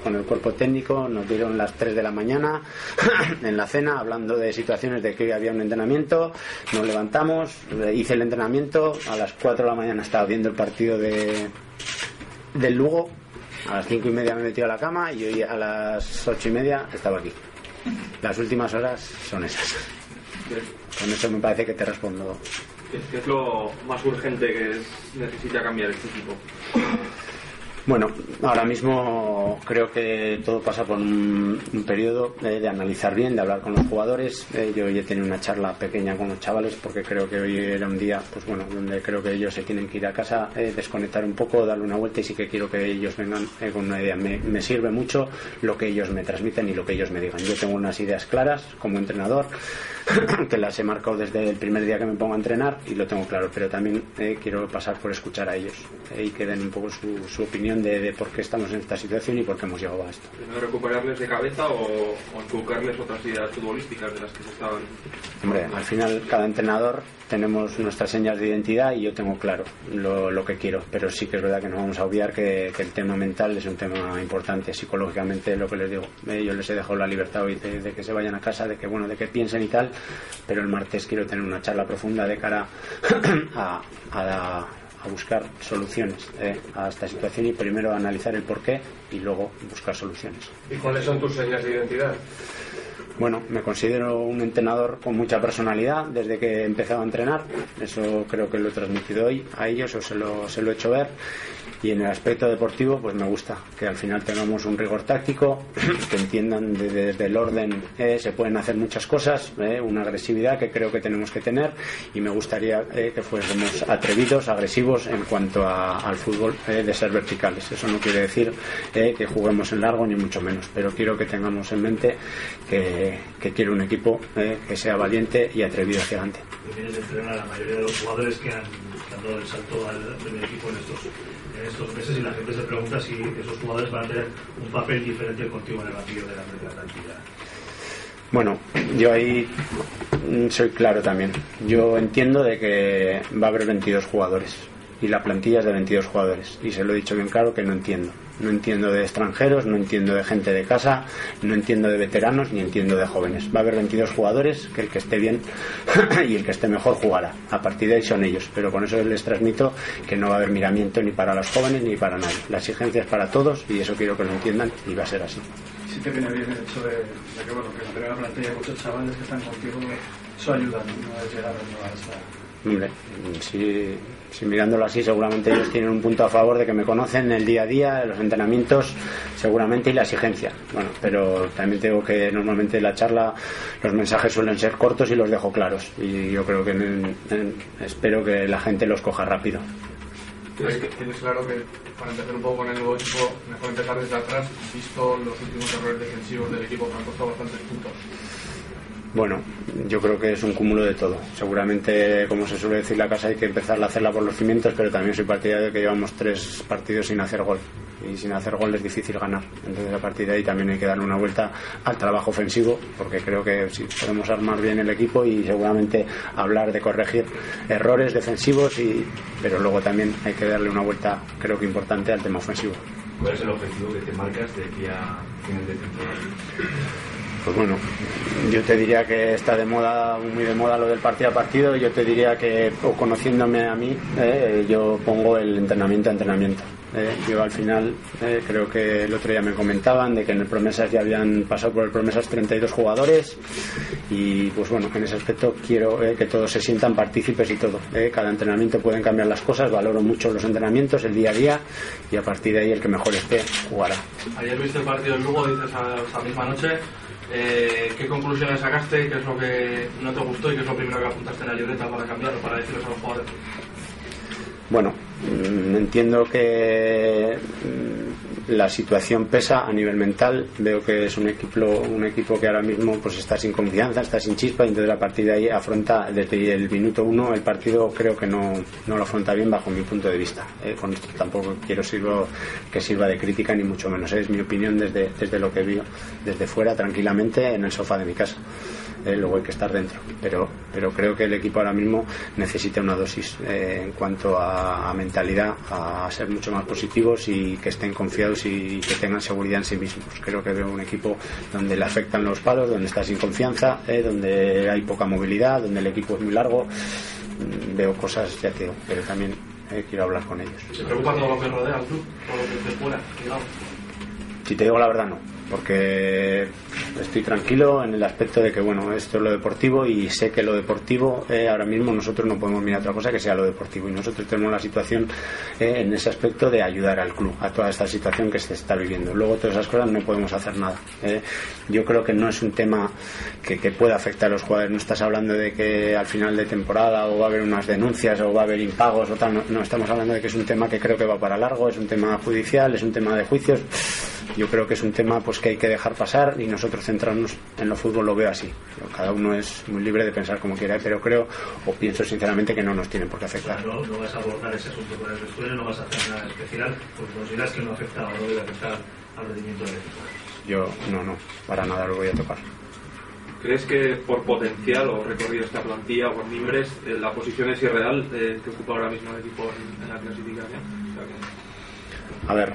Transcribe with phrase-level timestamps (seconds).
[0.03, 2.62] con el cuerpo técnico, nos dieron las 3 de la mañana
[3.43, 6.33] en la cena, hablando de situaciones de que había un entrenamiento,
[6.71, 7.55] nos levantamos,
[7.95, 11.47] hice el entrenamiento, a las 4 de la mañana estaba viendo el partido de,
[12.53, 13.10] del Lugo,
[13.69, 16.50] a las 5 y media me metí a la cama y hoy a las 8
[16.50, 17.31] y media estaba aquí.
[18.22, 19.75] Las últimas horas son esas.
[21.00, 22.38] Con eso me parece que te respondo
[23.12, 24.81] ¿Qué, es lo más urgente que
[25.15, 26.36] necesita cambiar este equipo?
[27.86, 28.08] Bueno,
[28.44, 33.74] ahora mismo creo que todo pasa por un, periodo de, analizar bien, de hablar con
[33.74, 34.48] los jugadores.
[34.54, 37.58] Eh, yo hoy he tenido una charla pequeña con los chavales porque creo que hoy
[37.58, 40.50] era un día, pues bueno, donde creo que ellos se tienen que ir a casa,
[40.56, 43.70] eh, desconectar un poco, darle una vuelta y sí que quiero que ellos vengan eh,
[43.70, 44.16] con una idea.
[44.16, 45.28] Me, me, sirve mucho
[45.62, 47.40] lo que ellos me transmiten y lo que ellos me digan.
[47.40, 49.46] Yo tengo unas ideas claras como entrenador
[50.50, 53.06] que las he marcado desde el primer día que me pongo a entrenar y lo
[53.06, 54.04] tengo claro, pero también
[54.42, 55.74] quiero pasar por escuchar a ellos
[56.18, 59.39] y que den un poco su, su opinión de, por qué estamos en esta situación
[59.39, 60.27] y por qué hemos llegado a esto.
[60.60, 64.82] ¿Recuperarles de cabeza o, o otras ideas futbolísticas de las que se estaban.?
[65.44, 70.46] Hombre, al final cada entrenador tenemos nuestras señas de identidad y yo tengo claro lo,
[70.46, 73.15] que quiero, pero sí que es verdad que no vamos a obviar que, el tema
[73.15, 74.74] mental es un tema importante.
[74.74, 78.03] Psicológicamente, lo que les digo, eh, yo les he dejado la libertad hoy de, que
[78.03, 79.89] se vayan a casa, de que bueno, de que piensen y tal,
[80.46, 82.68] pero el martes quiero tener una charla profunda de cara
[83.56, 88.81] a, a a buscar soluciones eh, a esta situación y primero analizar el porqué
[89.12, 90.50] y luego buscar soluciones.
[90.69, 92.13] ¿Y cuáles son tus señas de identidad?
[93.19, 97.43] Bueno, me considero un entrenador con mucha personalidad desde que he empezado a entrenar.
[97.79, 100.74] Eso creo que lo he transmitido hoy a ellos o se lo, se lo he
[100.74, 101.07] hecho ver
[101.84, 105.66] y en el aspecto deportivo pues me gusta que al final tengamos un rigor táctico
[106.10, 110.72] que entiendan desde, el orden eh, se pueden hacer muchas cosas eh, una agresividad que
[110.72, 111.74] creo que tenemos que tener
[112.13, 117.70] y me gustaría eh, que fuésemos atrevidos agresivos en cuanto al fútbol de ser verticales.
[117.72, 118.54] Eso no quiere decir
[118.94, 122.16] que juguemos en largo ni mucho menos pero quiero que tengamos en mente
[122.70, 126.40] que, que quiero un equipo que sea valiente y atrevido hacia adelante.
[127.28, 128.63] A la mayoría de los jugadores que han,
[129.24, 131.00] dado el salto al primer equipo en estos
[131.67, 134.27] estos meses y la gente se pregunta si esos jugadores van a tener
[134.63, 137.15] un papel diferente contigo en el banquillo de la, plantilla.
[138.31, 138.57] Bueno,
[138.98, 139.48] yo ahí
[140.50, 141.31] soy claro también.
[141.67, 144.55] Yo entiendo de que va a haber 22 jugadores
[145.03, 147.62] y la plantilla es de 22 jugadores y se lo he dicho bien claro que
[147.62, 148.10] no entiendo.
[148.39, 151.05] No entiendo de extranjeros, no entiendo de gente de casa,
[151.41, 153.53] no entiendo de veteranos ni entiendo de jóvenes.
[153.53, 155.41] Va a haber 22 jugadores, que el que esté bien
[156.27, 157.33] y el que esté mejor jugará.
[157.51, 159.74] A partir de ahí son ellos, pero con eso les transmito
[160.07, 162.38] que no va a haber miramiento ni para los jóvenes ni para nadie.
[162.50, 165.22] La exigencia es para todos y eso quiero que lo entiendan y va a ser
[165.22, 165.41] así.
[165.93, 169.24] Sí te viene bien el hecho de, que, bueno, que la plantilla muchos chavales que
[169.24, 169.79] están contigo,
[170.39, 172.89] eso ayuda, no llegar a Hombre,
[173.41, 173.98] si,
[174.34, 177.46] si, mirándolo así, seguramente ellos tienen un punto a favor de que me conocen el
[177.46, 178.94] día a día, los entrenamientos,
[179.36, 180.52] seguramente, y la exigencia.
[180.74, 183.34] Bueno, pero también tengo que normalmente en la charla
[183.82, 185.92] los mensajes suelen ser cortos y los dejo claros.
[186.00, 186.74] Y yo creo que
[187.80, 189.60] espero que la gente los coja rápido.
[190.58, 191.63] Tienes claro que
[192.00, 195.74] para empezar un poco con el nuevo equipo, mejor empezar desde atrás, visto los últimos
[195.75, 197.92] errores defensivos del equipo que han costado bastantes puntos.
[199.13, 199.39] Bueno,
[199.88, 201.17] yo creo que es un cúmulo de todo.
[201.36, 204.74] Seguramente, como se suele decir la casa, hay que empezar a hacerla por los cimientos,
[204.75, 207.60] pero también soy partidario de que llevamos tres partidos sin hacer gol.
[208.12, 209.43] Y sin hacer gol es difícil ganar.
[209.67, 211.51] Entonces, a partir de ahí también hay que darle una vuelta
[211.84, 216.05] al trabajo ofensivo, porque creo que sí, podemos armar bien el equipo y seguramente
[216.36, 217.25] hablar de corregir
[217.70, 219.05] errores defensivos, y,
[219.43, 222.74] pero luego también hay que darle una vuelta, creo que importante, al tema ofensivo.
[223.22, 227.12] ¿Cuál es el objetivo que te marcas de aquí a final de temporada?
[227.43, 227.77] Pues bueno,
[228.51, 231.75] yo te diría que está de moda, muy de moda lo del partido a partido.
[231.75, 236.63] Yo te diría que, o conociéndome a mí, eh, yo pongo el entrenamiento a entrenamiento.
[236.95, 240.41] Eh, yo al final eh, creo que el otro día me comentaban de que en
[240.41, 243.35] el Promesas ya habían pasado por el Promesas 32 jugadores
[244.12, 247.79] y pues bueno, en ese aspecto quiero que todos se sientan partícipes y todo.
[248.13, 251.59] cada entrenamiento pueden cambiar las cosas, valoro mucho los entrenamientos, el día a día
[252.12, 253.95] y a partir de ahí el que mejor esté jugará.
[254.38, 256.67] Ayer viste el partido del Lugo, dices a esa misma noche,
[257.32, 259.10] eh, ¿Qué conclusiones sacaste?
[259.10, 261.50] ¿Qué es lo que no te gustó y qué es lo primero que apuntaste en
[261.50, 263.32] la libreta para cambiarlo, para decirles a los jugadores?
[264.70, 267.38] Bueno, mm, entiendo que
[268.47, 270.47] la situación pesa a nivel mental.
[270.57, 274.19] Veo que es un equipo, un equipo que ahora mismo pues está sin confianza, está
[274.19, 277.89] sin chispa, y entonces a partir de ahí afronta desde el minuto uno el partido.
[277.89, 278.53] Creo que no,
[278.88, 280.45] no lo afronta bien bajo mi punto de vista.
[280.63, 281.83] Eh, con esto tampoco quiero
[282.71, 284.12] que sirva de crítica ni mucho menos.
[284.13, 285.83] Es mi opinión desde, desde lo que veo,
[286.25, 288.35] desde fuera, tranquilamente, en el sofá de mi casa.
[289.05, 290.00] Eh, luego hay que estar dentro.
[290.22, 292.05] Pero, pero creo que el equipo ahora mismo
[292.38, 297.69] necesita una dosis eh, en cuanto a, mentalidad, a ser mucho más positivos y que
[297.69, 300.05] estén confiados y que tengan seguridad en sí mismos.
[300.22, 301.17] Creo que veo un equipo
[301.51, 305.79] donde le afectan los palos, donde está sin confianza, eh, donde hay poca movilidad, donde
[305.79, 306.65] el equipo es muy largo.
[306.65, 309.33] Mm, veo cosas, ya que pero también
[309.89, 310.62] quiero hablar con ellos.
[310.72, 312.03] ¿Se preocupa todo lo que rodea al club?
[312.27, 313.00] Todo lo que se fuera,
[314.45, 316.47] Si te digo la verdad, no porque
[317.00, 320.41] estoy tranquilo en el aspecto de que bueno esto es lo deportivo y sé que
[320.41, 323.88] lo deportivo eh, ahora mismo nosotros no podemos mirar otra cosa que sea lo deportivo.
[323.88, 325.07] Y nosotros tenemos la situación
[325.59, 328.75] eh, en ese aspecto de ayudar al club a toda esta situación que se está
[328.75, 329.13] viviendo.
[329.13, 331.21] Luego todas esas cosas no podemos hacer nada eh.
[331.69, 332.89] yo creo que no es un tema
[333.41, 334.71] que, que pueda afectar a los jugadores.
[334.71, 338.19] No estás hablando de que al final de temporada o va a haber unas denuncias
[338.21, 339.35] o va a haber impagos o tal.
[339.35, 341.69] No, no estamos hablando de que es un tema que creo que va para largo
[341.69, 343.62] es un tema judicial es un tema de juicios
[344.36, 347.36] yo creo que es un tema pues que hay que dejar pasar y nosotros centrarnos
[347.58, 348.50] en lo fútbol lo veo así.
[348.96, 351.27] Cada uno es muy libre de pensar como quiera, pero creo
[351.65, 353.65] o pienso sinceramente que no nos tienen por qué afectar.
[353.65, 356.27] No, no vas a abordar ese asunto con el vestuario, no vas a hacer nada
[356.27, 358.77] especial, porque consideras que no afecta o no debe afectar
[359.18, 359.98] al rendimiento del equipo.
[360.48, 361.15] Yo no, no,
[361.48, 362.38] para nada lo voy a tocar.
[363.42, 367.62] ¿Crees que por potencial o recorrido esta plantilla o por mimbres eh, la posición es
[367.62, 370.62] irreal eh, que ocupa ahora mismo el equipo en, en la clasificación?
[370.92, 372.32] O sea que...
[372.32, 372.53] A ver,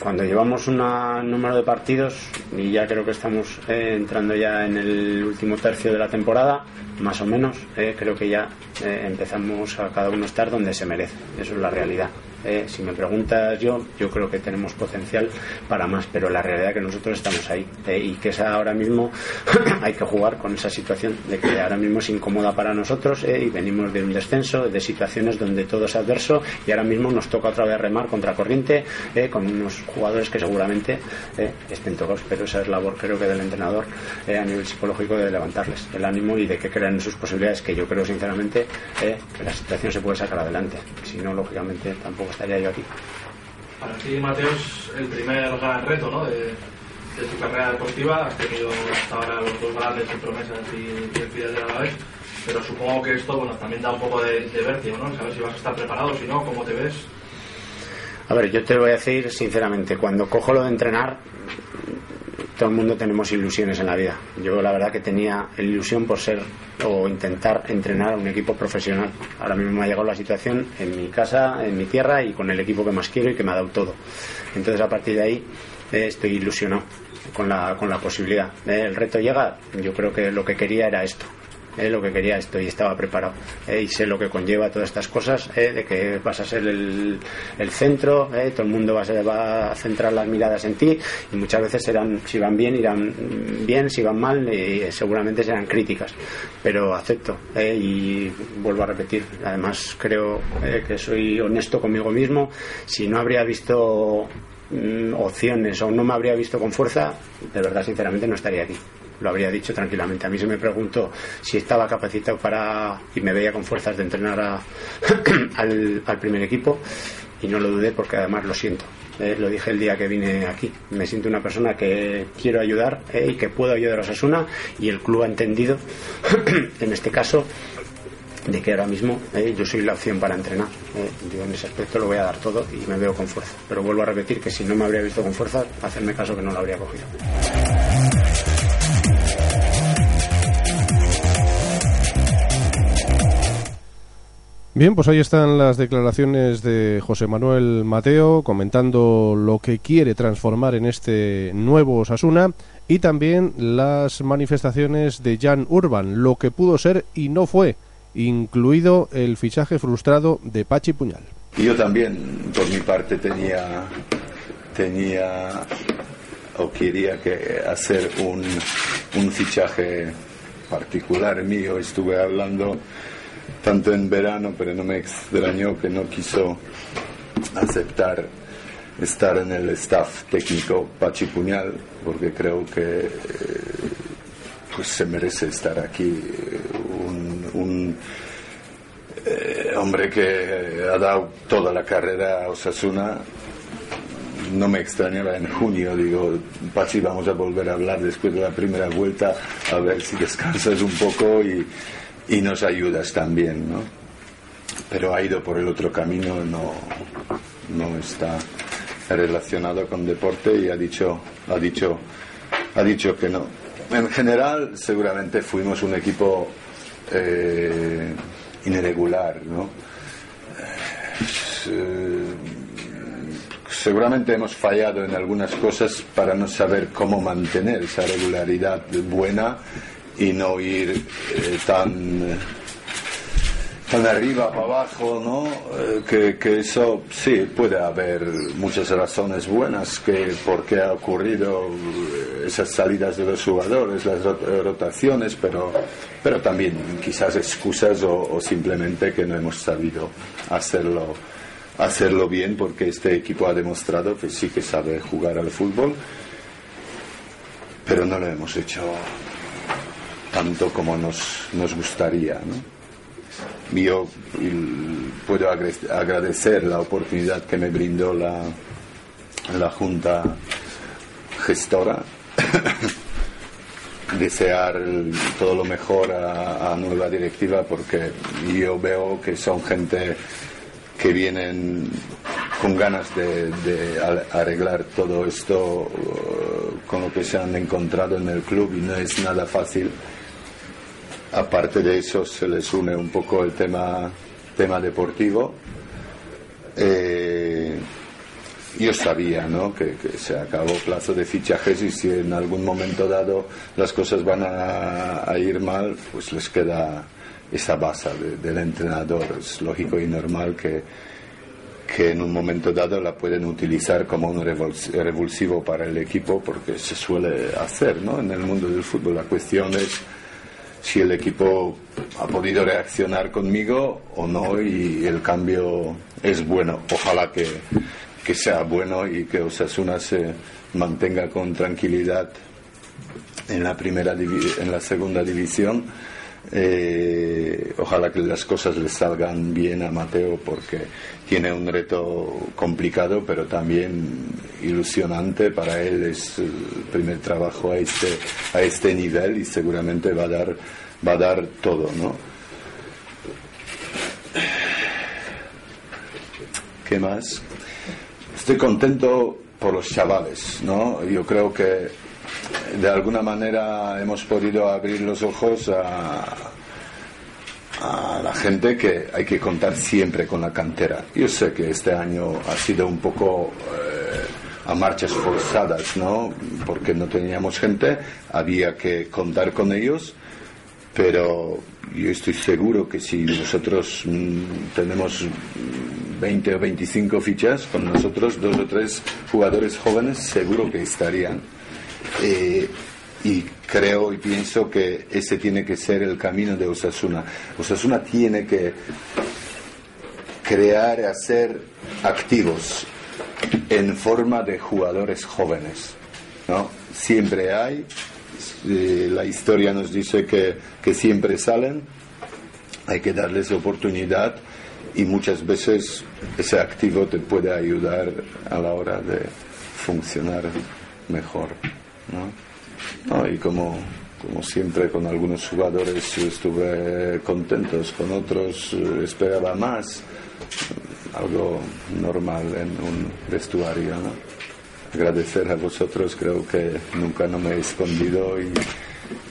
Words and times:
cuando 0.00 0.24
llevamos 0.24 0.68
un 0.68 0.78
número 0.78 1.56
de 1.56 1.62
partidos 1.62 2.14
y 2.56 2.72
ya 2.72 2.86
creo 2.86 3.04
que 3.04 3.12
estamos 3.12 3.58
eh, 3.68 3.94
entrando 3.96 4.34
ya 4.34 4.66
en 4.66 4.76
el 4.76 5.24
último 5.24 5.56
tercio 5.56 5.92
de 5.92 5.98
la 5.98 6.08
temporada 6.08 6.64
más 7.00 7.20
o 7.20 7.26
menos 7.26 7.56
eh, 7.76 7.94
creo 7.98 8.14
que 8.14 8.28
ya 8.28 8.48
eh, 8.84 9.04
empezamos 9.06 9.78
a 9.78 9.88
cada 9.88 10.10
uno 10.10 10.24
estar 10.24 10.50
donde 10.50 10.72
se 10.74 10.86
merece. 10.86 11.14
Eso 11.40 11.54
es 11.54 11.60
la 11.60 11.70
realidad 11.70 12.08
eh, 12.44 12.64
si 12.66 12.82
me 12.82 12.92
preguntas 12.92 13.58
yo, 13.58 13.86
yo 13.98 14.10
creo 14.10 14.30
que 14.30 14.38
tenemos 14.38 14.72
potencial 14.74 15.28
para 15.68 15.86
más, 15.86 16.06
pero 16.12 16.28
la 16.28 16.42
realidad 16.42 16.68
es 16.68 16.74
que 16.74 16.80
nosotros 16.80 17.18
estamos 17.18 17.48
ahí. 17.50 17.66
Eh, 17.86 17.98
y 17.98 18.14
que 18.14 18.30
esa 18.30 18.54
ahora 18.54 18.74
mismo 18.74 19.10
hay 19.82 19.92
que 19.92 20.04
jugar 20.04 20.38
con 20.38 20.54
esa 20.54 20.70
situación 20.70 21.16
de 21.28 21.38
que 21.38 21.60
ahora 21.60 21.76
mismo 21.76 21.98
es 21.98 22.10
incómoda 22.10 22.52
para 22.54 22.74
nosotros 22.74 23.24
eh, 23.24 23.44
y 23.46 23.50
venimos 23.50 23.92
de 23.92 24.02
un 24.02 24.12
descenso, 24.12 24.68
de 24.68 24.80
situaciones 24.80 25.38
donde 25.38 25.64
todo 25.64 25.86
es 25.86 25.96
adverso 25.96 26.42
y 26.66 26.70
ahora 26.70 26.84
mismo 26.84 27.10
nos 27.10 27.28
toca 27.28 27.48
otra 27.48 27.64
vez 27.64 27.80
remar 27.80 28.06
contra 28.06 28.34
corriente 28.34 28.84
eh, 29.14 29.28
con 29.28 29.46
unos 29.46 29.82
jugadores 29.86 30.30
que 30.30 30.38
seguramente 30.38 30.98
eh, 31.36 31.52
estén 31.70 31.96
tocados, 31.96 32.22
pero 32.28 32.44
esa 32.44 32.62
es 32.62 32.68
labor 32.68 32.96
creo 32.96 33.18
que 33.18 33.26
del 33.26 33.40
entrenador 33.40 33.84
eh, 34.26 34.38
a 34.38 34.44
nivel 34.44 34.66
psicológico 34.66 35.16
de 35.16 35.30
levantarles 35.30 35.88
el 35.94 36.04
ánimo 36.04 36.36
y 36.38 36.46
de 36.46 36.58
que 36.58 36.70
crean 36.70 37.00
sus 37.00 37.16
posibilidades, 37.16 37.62
que 37.62 37.74
yo 37.74 37.86
creo 37.86 38.04
sinceramente 38.04 38.66
que 38.98 39.16
la 39.44 39.52
situación 39.52 39.92
se 39.92 40.00
puede 40.00 40.16
sacar 40.16 40.38
adelante, 40.38 40.76
si 41.04 41.18
no 41.18 41.34
lógicamente 41.34 41.94
tampoco 42.02 42.31
estaría 42.32 42.58
yo 42.58 42.70
aquí. 42.70 42.82
Para 43.80 43.94
ti, 43.94 44.16
Mateo, 44.18 44.48
es 44.50 44.90
el 44.96 45.06
primer 45.06 45.56
gran 45.58 45.86
reto 45.86 46.10
¿no? 46.10 46.24
de, 46.24 46.38
de 46.38 47.26
tu 47.30 47.38
carrera 47.38 47.72
deportiva. 47.72 48.26
Has 48.26 48.36
tenido 48.36 48.70
hasta 48.92 49.14
ahora 49.14 49.40
los 49.40 49.60
dos 49.60 49.74
grandes 49.74 50.10
en 50.10 50.20
promesas 50.20 50.58
y, 50.72 51.18
Fidel 51.30 51.54
de 51.54 51.60
la 51.60 51.78
vez. 51.80 51.94
Pero 52.44 52.62
supongo 52.62 53.02
que 53.02 53.14
esto 53.14 53.36
bueno, 53.36 53.54
también 53.54 53.82
da 53.82 53.92
un 53.92 54.00
poco 54.00 54.20
de, 54.22 54.48
de 54.48 54.62
vértigo, 54.62 54.98
¿no? 54.98 55.14
Saber 55.16 55.32
si 55.32 55.40
vas 55.40 55.52
a 55.52 55.56
estar 55.56 55.74
preparado, 55.74 56.14
si 56.16 56.26
no, 56.26 56.44
cómo 56.44 56.64
te 56.64 56.72
ves. 56.72 56.94
A 58.28 58.34
ver, 58.34 58.50
yo 58.50 58.64
te 58.64 58.76
voy 58.76 58.90
a 58.90 58.94
decir 58.94 59.30
sinceramente, 59.30 59.96
cuando 59.96 60.28
cojo 60.28 60.52
lo 60.52 60.62
de 60.62 60.70
entrenar, 60.70 61.18
todo 62.58 62.68
el 62.68 62.74
mundo 62.74 62.96
tenemos 62.96 63.30
ilusiones 63.32 63.78
en 63.80 63.86
la 63.86 63.96
vida. 63.96 64.16
Yo 64.42 64.60
la 64.62 64.72
verdad 64.72 64.92
que 64.92 65.00
tenía 65.00 65.48
ilusión 65.58 66.04
por 66.04 66.18
ser 66.18 66.40
o 66.84 67.08
intentar 67.08 67.64
entrenar 67.68 68.14
a 68.14 68.16
un 68.16 68.26
equipo 68.26 68.54
profesional. 68.54 69.10
Ahora 69.40 69.54
mismo 69.54 69.72
me 69.72 69.84
ha 69.84 69.88
llegado 69.88 70.04
la 70.04 70.14
situación 70.14 70.66
en 70.78 70.96
mi 70.96 71.08
casa, 71.08 71.64
en 71.64 71.76
mi 71.76 71.84
tierra 71.86 72.22
y 72.22 72.32
con 72.32 72.50
el 72.50 72.60
equipo 72.60 72.84
que 72.84 72.92
más 72.92 73.08
quiero 73.08 73.30
y 73.30 73.34
que 73.34 73.42
me 73.42 73.52
ha 73.52 73.56
dado 73.56 73.68
todo. 73.68 73.94
Entonces 74.54 74.80
a 74.80 74.88
partir 74.88 75.16
de 75.16 75.22
ahí 75.22 75.44
eh, 75.92 76.06
estoy 76.06 76.32
ilusionado 76.32 76.82
con 77.32 77.48
la, 77.48 77.76
con 77.76 77.88
la 77.88 77.98
posibilidad. 77.98 78.50
Eh, 78.66 78.82
el 78.86 78.96
reto 78.96 79.18
llega, 79.18 79.58
yo 79.80 79.92
creo 79.92 80.12
que 80.12 80.30
lo 80.30 80.44
que 80.44 80.56
quería 80.56 80.86
era 80.88 81.02
esto. 81.04 81.26
Eh, 81.78 81.88
lo 81.88 82.02
que 82.02 82.12
quería 82.12 82.36
esto 82.36 82.60
y 82.60 82.66
estaba 82.66 82.94
preparado 82.96 83.34
eh, 83.66 83.82
y 83.82 83.88
sé 83.88 84.06
lo 84.06 84.18
que 84.18 84.28
conlleva 84.28 84.70
todas 84.70 84.90
estas 84.90 85.08
cosas 85.08 85.50
eh, 85.56 85.72
de 85.72 85.84
que 85.84 86.18
vas 86.18 86.38
a 86.40 86.44
ser 86.44 86.66
el, 86.66 87.18
el 87.58 87.70
centro 87.70 88.30
eh, 88.34 88.50
todo 88.50 88.64
el 88.66 88.72
mundo 88.72 88.94
va 88.94 89.70
a, 89.70 89.74
centrar 89.74 90.12
las 90.12 90.26
miradas 90.26 90.64
en 90.64 90.74
ti 90.74 90.98
y 91.32 91.36
muchas 91.36 91.62
veces 91.62 91.82
serán 91.82 92.20
si 92.26 92.38
van 92.38 92.56
bien 92.56 92.76
irán 92.76 93.14
bien 93.66 93.88
si 93.88 94.02
van 94.02 94.20
mal 94.20 94.52
y 94.52 94.90
seguramente 94.92 95.42
serán 95.42 95.66
críticas 95.66 96.14
pero 96.62 96.94
acepto 96.94 97.38
eh, 97.54 97.74
y 97.74 98.32
vuelvo 98.60 98.82
a 98.82 98.86
repetir 98.86 99.24
además 99.44 99.96
creo 99.98 100.40
eh, 100.62 100.84
que 100.86 100.98
soy 100.98 101.40
honesto 101.40 101.80
conmigo 101.80 102.10
mismo 102.10 102.50
si 102.84 103.08
no 103.08 103.18
habría 103.18 103.44
visto 103.44 104.28
mm, 104.70 105.14
opciones 105.14 105.80
o 105.82 105.90
no 105.90 106.04
me 106.04 106.12
habría 106.12 106.34
visto 106.34 106.58
con 106.58 106.70
fuerza 106.70 107.14
de 107.52 107.62
verdad 107.62 107.82
sinceramente 107.82 108.26
no 108.26 108.34
estaría 108.34 108.64
aquí 108.64 108.76
lo 109.22 109.30
habría 109.30 109.50
dicho 109.50 109.72
tranquilamente. 109.72 110.26
A 110.26 110.30
mí 110.30 110.38
se 110.38 110.46
me 110.46 110.58
preguntó 110.58 111.10
si 111.40 111.56
estaba 111.58 111.86
capacitado 111.88 112.36
para 112.38 113.00
y 113.14 113.20
me 113.20 113.32
veía 113.32 113.52
con 113.52 113.64
fuerzas 113.64 113.96
de 113.96 114.02
entrenar 114.02 114.40
a- 114.40 114.60
al, 115.56 116.02
primer 116.20 116.42
equipo 116.42 116.78
y 117.40 117.48
no 117.48 117.58
lo 117.58 117.68
dudé 117.70 117.92
porque 117.92 118.16
además 118.16 118.44
lo 118.44 118.54
siento. 118.54 118.84
Eh, 119.20 119.36
lo 119.38 119.48
dije 119.48 119.70
el 119.70 119.78
día 119.78 119.96
que 119.96 120.08
vine 120.08 120.46
aquí. 120.46 120.72
Me 120.90 121.06
siento 121.06 121.28
una 121.28 121.42
persona 121.42 121.76
que 121.76 122.26
quiero 122.40 122.60
ayudar 122.60 123.00
eh, 123.12 123.28
y 123.30 123.34
que 123.34 123.48
puedo 123.48 123.72
ayudar 123.72 123.98
a 123.98 124.02
Osasuna 124.02 124.46
y 124.78 124.88
el 124.88 125.00
club 125.00 125.22
ha 125.22 125.26
entendido, 125.26 125.76
en 126.80 126.92
este 126.92 127.10
caso, 127.10 127.44
de 128.46 128.60
que 128.60 128.72
ahora 128.72 128.86
mismo 128.86 129.20
eh, 129.34 129.54
yo 129.56 129.64
soy 129.64 129.82
la 129.82 129.92
opción 129.92 130.18
para 130.18 130.34
entrenar. 130.34 130.66
Yo 131.32 131.44
en 131.44 131.52
ese 131.52 131.66
aspecto 131.68 131.98
lo 132.00 132.06
voy 132.06 132.16
a 132.16 132.24
dar 132.24 132.36
todo 132.38 132.66
y 132.72 132.88
me 132.90 132.96
veo 132.98 133.14
con 133.14 133.28
fuerza. 133.28 133.52
Pero 133.68 133.82
vuelvo 133.82 134.02
a 134.02 134.06
repetir 134.06 134.40
que 134.40 134.50
si 134.50 134.64
no 134.64 134.74
me 134.74 134.84
habría 134.84 135.02
visto 135.02 135.22
con 135.22 135.32
fuerza, 135.32 135.64
hacerme 135.82 136.14
caso 136.14 136.34
que 136.34 136.42
no 136.42 136.50
lo 136.50 136.58
habría 136.58 136.76
cogido. 136.78 137.04
Bien, 144.74 144.94
pues 144.94 145.06
ahí 145.06 145.18
están 145.18 145.58
las 145.58 145.76
declaraciones 145.76 146.62
de 146.62 147.02
José 147.04 147.26
Manuel 147.26 147.84
Mateo 147.84 148.42
comentando 148.42 149.34
lo 149.36 149.58
que 149.58 149.78
quiere 149.78 150.14
transformar 150.14 150.74
en 150.74 150.86
este 150.86 151.50
nuevo 151.52 151.98
Osasuna 151.98 152.52
y 152.88 152.98
también 152.98 153.52
las 153.58 154.22
manifestaciones 154.22 155.22
de 155.22 155.38
Jan 155.38 155.66
Urban, 155.68 156.22
lo 156.22 156.36
que 156.36 156.50
pudo 156.50 156.78
ser 156.78 157.04
y 157.14 157.28
no 157.28 157.46
fue, 157.46 157.76
incluido 158.14 159.10
el 159.12 159.36
fichaje 159.36 159.78
frustrado 159.78 160.40
de 160.42 160.64
Pachi 160.64 160.94
Puñal. 160.94 161.22
Yo 161.58 161.76
también, 161.76 162.16
por 162.56 162.66
mi 162.70 162.78
parte, 162.78 163.18
tenía, 163.18 163.84
tenía 164.74 165.50
o 166.56 166.72
quería 166.72 167.20
que 167.20 167.60
hacer 167.68 168.10
un, 168.24 168.42
un 169.20 169.30
fichaje 169.30 170.14
particular 170.70 171.44
mío. 171.44 171.76
Estuve 171.76 172.18
hablando 172.18 172.78
tanto 173.62 173.92
en 173.92 174.10
verano, 174.10 174.52
pero 174.56 174.74
no 174.74 174.84
me 174.84 174.98
extrañó 174.98 175.78
que 175.80 175.88
no 175.88 176.08
quiso 176.08 176.58
aceptar 177.54 178.26
estar 179.00 179.38
en 179.38 179.52
el 179.52 179.70
staff 179.70 180.24
técnico 180.24 180.88
Pachi 180.98 181.26
Puñal, 181.26 181.72
porque 182.04 182.32
creo 182.32 182.64
que 182.66 183.00
eh, 183.00 183.10
pues 184.74 184.88
se 184.88 185.06
merece 185.06 185.46
estar 185.46 185.78
aquí 185.78 186.04
eh, 186.04 186.60
un, 187.06 187.50
un 187.54 187.96
eh, 189.24 189.72
hombre 189.76 190.10
que 190.10 190.84
ha 190.92 190.98
dado 190.98 191.30
toda 191.48 191.72
la 191.72 191.84
carrera 191.84 192.44
a 192.44 192.48
Osasuna. 192.48 193.18
No 194.52 194.68
me 194.68 194.80
extrañaba 194.80 195.36
en 195.36 195.48
junio, 195.48 195.96
digo, 195.96 196.38
Pachi, 196.74 197.00
vamos 197.00 197.26
a 197.26 197.32
volver 197.32 197.70
a 197.70 197.72
hablar 197.72 198.00
después 198.00 198.34
de 198.34 198.40
la 198.40 198.50
primera 198.50 198.88
vuelta, 198.88 199.34
a 199.72 199.78
ver 199.78 200.02
si 200.02 200.16
descansas 200.16 200.82
un 200.82 200.90
poco 200.90 201.40
y, 201.40 201.66
y 202.28 202.40
nos 202.40 202.62
ayudas 202.62 203.12
también, 203.12 203.70
¿no? 203.70 203.82
Pero 204.88 205.14
ha 205.14 205.22
ido 205.22 205.42
por 205.42 205.58
el 205.58 205.68
otro 205.68 205.90
camino, 205.92 206.44
no, 206.44 206.72
no 207.70 207.98
está 207.98 208.38
relacionado 209.08 209.86
con 209.86 210.06
deporte 210.06 210.54
y 210.54 210.68
ha 210.68 210.76
dicho, 210.76 211.20
ha 211.48 211.58
dicho, 211.58 211.98
ha 212.74 212.82
dicho 212.82 213.16
que 213.16 213.28
no. 213.28 213.46
En 213.90 214.08
general, 214.08 214.76
seguramente 214.76 215.42
fuimos 215.42 215.82
un 215.82 215.94
equipo 215.94 216.48
eh, 217.10 218.14
irregular, 218.64 219.40
¿no? 219.44 219.68
Eh, 221.66 222.34
seguramente 223.68 224.34
hemos 224.34 224.54
fallado 224.54 225.04
en 225.04 225.14
algunas 225.14 225.54
cosas 225.56 226.02
para 226.14 226.34
no 226.34 226.48
saber 226.48 226.88
cómo 226.88 227.20
mantener 227.20 227.82
esa 227.82 228.02
regularidad 228.06 228.82
buena 229.08 229.58
y 230.18 230.32
no 230.32 230.60
ir 230.60 230.90
eh, 231.34 231.58
tan 231.66 232.38
tan 233.90 234.06
arriba 234.06 234.48
para 234.48 234.62
abajo, 234.62 235.20
¿no? 235.22 235.46
Eh, 235.78 236.02
que, 236.08 236.38
que, 236.38 236.60
eso 236.60 237.02
sí 237.10 237.46
puede 237.54 237.78
haber 237.78 238.22
muchas 238.56 238.88
razones 238.88 239.46
buenas 239.46 240.00
que 240.00 240.34
por 240.46 240.64
qué 240.64 240.80
ha 240.80 240.94
ocurrido 240.94 241.66
eh, 241.66 242.44
esas 242.46 242.70
salidas 242.70 243.18
de 243.18 243.26
los 243.26 243.44
jugadores, 243.44 244.06
las 244.06 244.22
rotaciones, 244.24 245.36
pero, 245.36 245.70
pero 246.22 246.40
también 246.40 246.98
quizás 247.04 247.36
excusas 247.36 248.02
o, 248.02 248.32
o 248.32 248.40
simplemente 248.40 249.12
que 249.12 249.26
no 249.26 249.36
hemos 249.36 249.58
sabido 249.58 250.08
hacerlo 250.48 251.14
hacerlo 251.78 252.28
bien 252.28 252.56
porque 252.56 252.88
este 252.88 253.14
equipo 253.14 253.46
ha 253.46 253.54
demostrado 253.54 254.16
que 254.16 254.28
sí 254.28 254.48
que 254.48 254.60
sabe 254.60 255.00
jugar 255.00 255.38
al 255.38 255.50
fútbol 255.50 255.94
pero 257.84 258.04
no 258.04 258.18
lo 258.18 258.26
hemos 258.26 258.54
hecho 258.56 258.82
tanto 260.42 260.70
como 260.70 260.96
nos, 260.96 261.48
nos 261.52 261.72
gustaría. 261.72 262.40
Yo 263.72 264.08
puedo 265.24 265.48
agradecer 265.48 266.64
la 266.64 266.80
oportunidad 266.80 267.44
que 267.44 267.56
me 267.56 267.70
brindó 267.70 268.12
la, 268.12 268.42
la 269.56 269.70
Junta 269.70 270.24
Gestora, 271.46 272.02
desear 274.18 274.82
todo 275.38 275.54
lo 275.54 275.64
mejor 275.64 276.10
a, 276.10 276.72
a 276.72 276.76
nueva 276.76 277.08
directiva 277.08 277.62
porque 277.62 278.10
yo 278.52 278.80
veo 278.80 279.20
que 279.20 279.36
son 279.36 279.62
gente 279.62 280.16
que 280.98 281.12
vienen 281.12 281.88
con 282.60 282.76
ganas 282.76 283.14
de, 283.14 283.52
arreglar 284.32 284.84
todo 284.96 285.24
esto 285.24 285.88
uh, 285.88 286.86
con 286.86 287.02
lo 287.02 287.12
que 287.12 287.22
se 287.22 287.38
han 287.38 287.54
encontrado 287.54 288.16
en 288.16 288.28
el 288.28 288.42
club 288.42 288.72
y 288.76 288.80
no 288.80 288.96
es 288.96 289.18
nada 289.20 289.46
fácil. 289.46 289.88
Aparte 291.32 291.82
de 291.82 291.98
eso 291.98 292.24
se 292.24 292.46
les 292.46 292.72
une 292.74 292.94
un 292.94 293.08
poco 293.08 293.42
el 293.42 293.52
tema, 293.52 294.10
tema 294.56 294.78
deportivo. 294.80 295.54
Eh, 296.76 297.78
yo 298.78 298.92
sabía 298.92 299.46
¿no? 299.46 299.74
que, 299.74 299.96
se 300.16 300.38
acabó 300.38 300.74
plazo 300.84 301.14
de 301.14 301.24
fichajes 301.24 301.82
y 301.82 301.90
si 301.90 302.10
en 302.10 302.32
algún 302.32 302.64
momento 302.64 303.06
dado 303.06 303.46
las 303.76 303.92
cosas 303.92 304.24
van 304.24 304.42
a 304.44 305.36
ir 305.38 305.60
mal, 305.60 305.96
pues 306.10 306.32
les 306.32 306.48
queda 306.48 307.04
esa 307.50 307.76
base 307.76 308.10
del 308.42 308.58
entrenador. 308.58 309.26
Es 309.38 309.60
lógico 309.60 310.00
y 310.00 310.06
normal 310.06 310.56
que, 310.56 310.82
que 311.94 312.12
en 312.12 312.22
un 312.22 312.32
momento 312.32 312.72
dado 312.72 313.00
la 313.00 313.14
pueden 313.14 313.44
utilizar 313.44 314.06
como 314.06 314.30
un 314.30 314.42
revulsivo 314.44 315.62
para 315.62 315.84
el 315.84 315.98
equipo 315.98 316.40
porque 316.40 316.78
se 316.78 316.94
suele 316.94 317.54
hacer 317.54 318.00
¿no? 318.00 318.20
en 318.20 318.30
el 318.30 318.40
mundo 318.40 318.68
del 318.68 318.82
fútbol. 318.82 319.16
La 319.16 319.24
cuestión 319.24 319.74
es 319.74 320.00
si 320.82 321.00
el 321.00 321.12
equipo 321.12 321.76
ha 322.18 322.26
podido 322.26 322.64
reaccionar 322.64 323.30
conmigo 323.30 324.02
o 324.16 324.26
no 324.26 324.60
y 324.60 325.06
el 325.06 325.22
cambio 325.22 325.96
es 326.22 326.46
bueno. 326.46 326.80
Ojalá 326.92 327.30
que, 327.30 327.46
que 328.24 328.34
sea 328.34 328.64
bueno 328.64 329.06
y 329.06 329.24
que 329.24 329.40
Osasuna 329.40 329.98
se 329.98 330.34
mantenga 330.74 331.28
con 331.28 331.54
tranquilidad 331.54 332.30
en 333.48 333.62
la 333.62 333.76
primera 333.76 334.12
en 334.12 334.70
la 334.70 334.80
segunda 334.80 335.22
división 335.22 335.84
eh, 336.50 337.72
ojalá 337.78 338.10
que 338.10 338.20
las 338.20 338.44
cosas 338.44 338.76
le 338.76 338.88
salgan 338.88 339.54
bien 339.54 339.82
a 339.82 339.90
Mateo 339.90 340.38
porque 340.44 340.82
tiene 341.28 341.52
un 341.52 341.66
reto 341.66 342.48
complicado 342.56 343.22
pero 343.24 343.46
también 343.46 344.26
ilusionante. 344.62 345.50
Para 345.50 345.80
él 345.82 346.02
es 346.04 346.38
el 346.38 346.50
primer 346.90 347.18
trabajo 347.18 347.72
a 347.72 347.78
este 347.78 348.18
a 348.54 348.60
este 348.60 348.94
nivel 348.94 349.38
y 349.38 349.44
seguramente 349.44 350.12
va 350.12 350.24
a 350.24 350.28
dar 350.28 350.56
va 351.06 351.12
a 351.12 351.16
dar 351.16 351.46
todo 351.60 351.90
no 351.96 352.14
qué 356.88 356.98
más 356.98 357.42
estoy 358.36 358.56
contento 358.56 359.36
por 359.58 359.72
los 359.72 359.88
chavales 359.88 360.60
no 360.62 361.02
yo 361.04 361.26
creo 361.26 361.52
que 361.52 361.88
de 362.80 362.88
alguna 362.88 363.22
manera 363.22 364.00
hemos 364.00 364.24
podido 364.24 364.68
abrir 364.68 365.00
los 365.00 365.22
ojos 365.22 365.68
a, 365.68 366.24
la 368.22 368.32
gente 368.32 368.76
que 368.76 369.08
hay 369.12 369.24
que 369.24 369.40
contar 369.40 369.74
siempre 369.74 370.24
con 370.24 370.40
la 370.40 370.52
cantera. 370.52 371.04
Yo 371.16 371.26
sé 371.26 371.52
que 371.52 371.70
este 371.70 371.92
año 371.92 372.34
ha 372.48 372.54
sido 372.54 372.86
un 372.86 372.98
poco 372.98 373.50
eh, 373.74 374.24
a 374.66 374.74
marchas 374.74 375.10
forzadas, 375.10 375.96
¿no? 375.96 376.32
Porque 376.64 376.94
no 376.94 377.06
teníamos 377.06 377.58
gente, 377.58 377.98
había 378.30 378.76
que 378.76 379.08
contar 379.08 379.52
con 379.52 379.72
ellos, 379.72 380.14
pero 380.94 381.58
yo 381.94 382.10
estoy 382.10 382.34
seguro 382.34 382.88
que 382.88 383.00
si 383.00 383.24
nosotros 383.24 384.04
mm, 384.06 384.74
tenemos 384.76 385.26
20 386.20 386.54
o 386.54 386.58
25 386.60 387.20
fichas, 387.20 387.66
con 387.66 387.84
nosotros 387.84 388.40
dos 388.40 388.56
o 388.56 388.64
tres 388.66 389.02
jugadores 389.30 389.76
jóvenes 389.76 390.18
seguro 390.18 390.70
que 390.70 390.82
estarían. 390.82 391.40
Eh, 392.22 392.68
y 393.24 393.42
creo 393.66 394.12
y 394.12 394.18
pienso 394.18 394.68
que 394.68 395.06
ese 395.10 395.38
tiene 395.38 395.64
que 395.64 395.76
ser 395.76 396.02
el 396.02 396.18
camino 396.18 396.56
de 396.56 396.66
Osasuna. 396.66 397.24
Osasuna 397.58 398.02
tiene 398.02 398.46
que 398.46 398.72
crear 400.42 400.98
y 401.00 401.04
hacer 401.04 401.60
activos 402.02 402.84
en 403.68 403.96
forma 403.96 404.42
de 404.42 404.58
jugadores 404.58 405.24
jóvenes. 405.24 405.94
¿no? 406.48 406.68
Siempre 406.92 407.52
hay, 407.52 407.86
eh, 408.68 409.08
la 409.10 409.24
historia 409.24 409.72
nos 409.72 409.92
dice 409.92 410.26
que, 410.26 410.56
que 410.82 410.92
siempre 410.92 411.38
salen, 411.38 411.82
hay 412.86 413.00
que 413.00 413.12
darles 413.12 413.52
oportunidad 413.52 414.34
y 414.94 415.04
muchas 415.04 415.46
veces 415.46 416.04
ese 416.36 416.58
activo 416.58 417.06
te 417.06 417.18
puede 417.18 417.54
ayudar 417.54 418.12
a 418.50 418.58
la 418.58 418.72
hora 418.72 419.00
de 419.00 419.20
funcionar 419.76 420.42
mejor. 421.08 421.48
¿No? 422.10 423.26
y 423.28 423.36
como, 423.36 423.78
como 424.20 424.42
siempre 424.42 424.88
con 424.88 425.06
algunos 425.06 425.48
jugadores 425.48 426.18
estuve 426.18 427.20
contentos, 427.24 427.92
con 427.92 428.12
otros 428.12 428.72
eh, 428.74 429.04
esperaba 429.04 429.54
más, 429.54 430.02
algo 431.14 431.60
normal 432.00 432.46
en 432.54 432.70
un 432.84 433.10
vestuario. 433.30 433.96
¿no? 433.96 434.12
Agradecer 434.94 435.50
a 435.50 435.56
vosotros, 435.56 436.16
creo 436.18 436.46
que 436.46 436.72
nunca 436.94 437.26
no 437.26 437.38
me 437.38 437.54
he 437.54 437.60
escondido 437.60 438.40
y, 438.40 438.52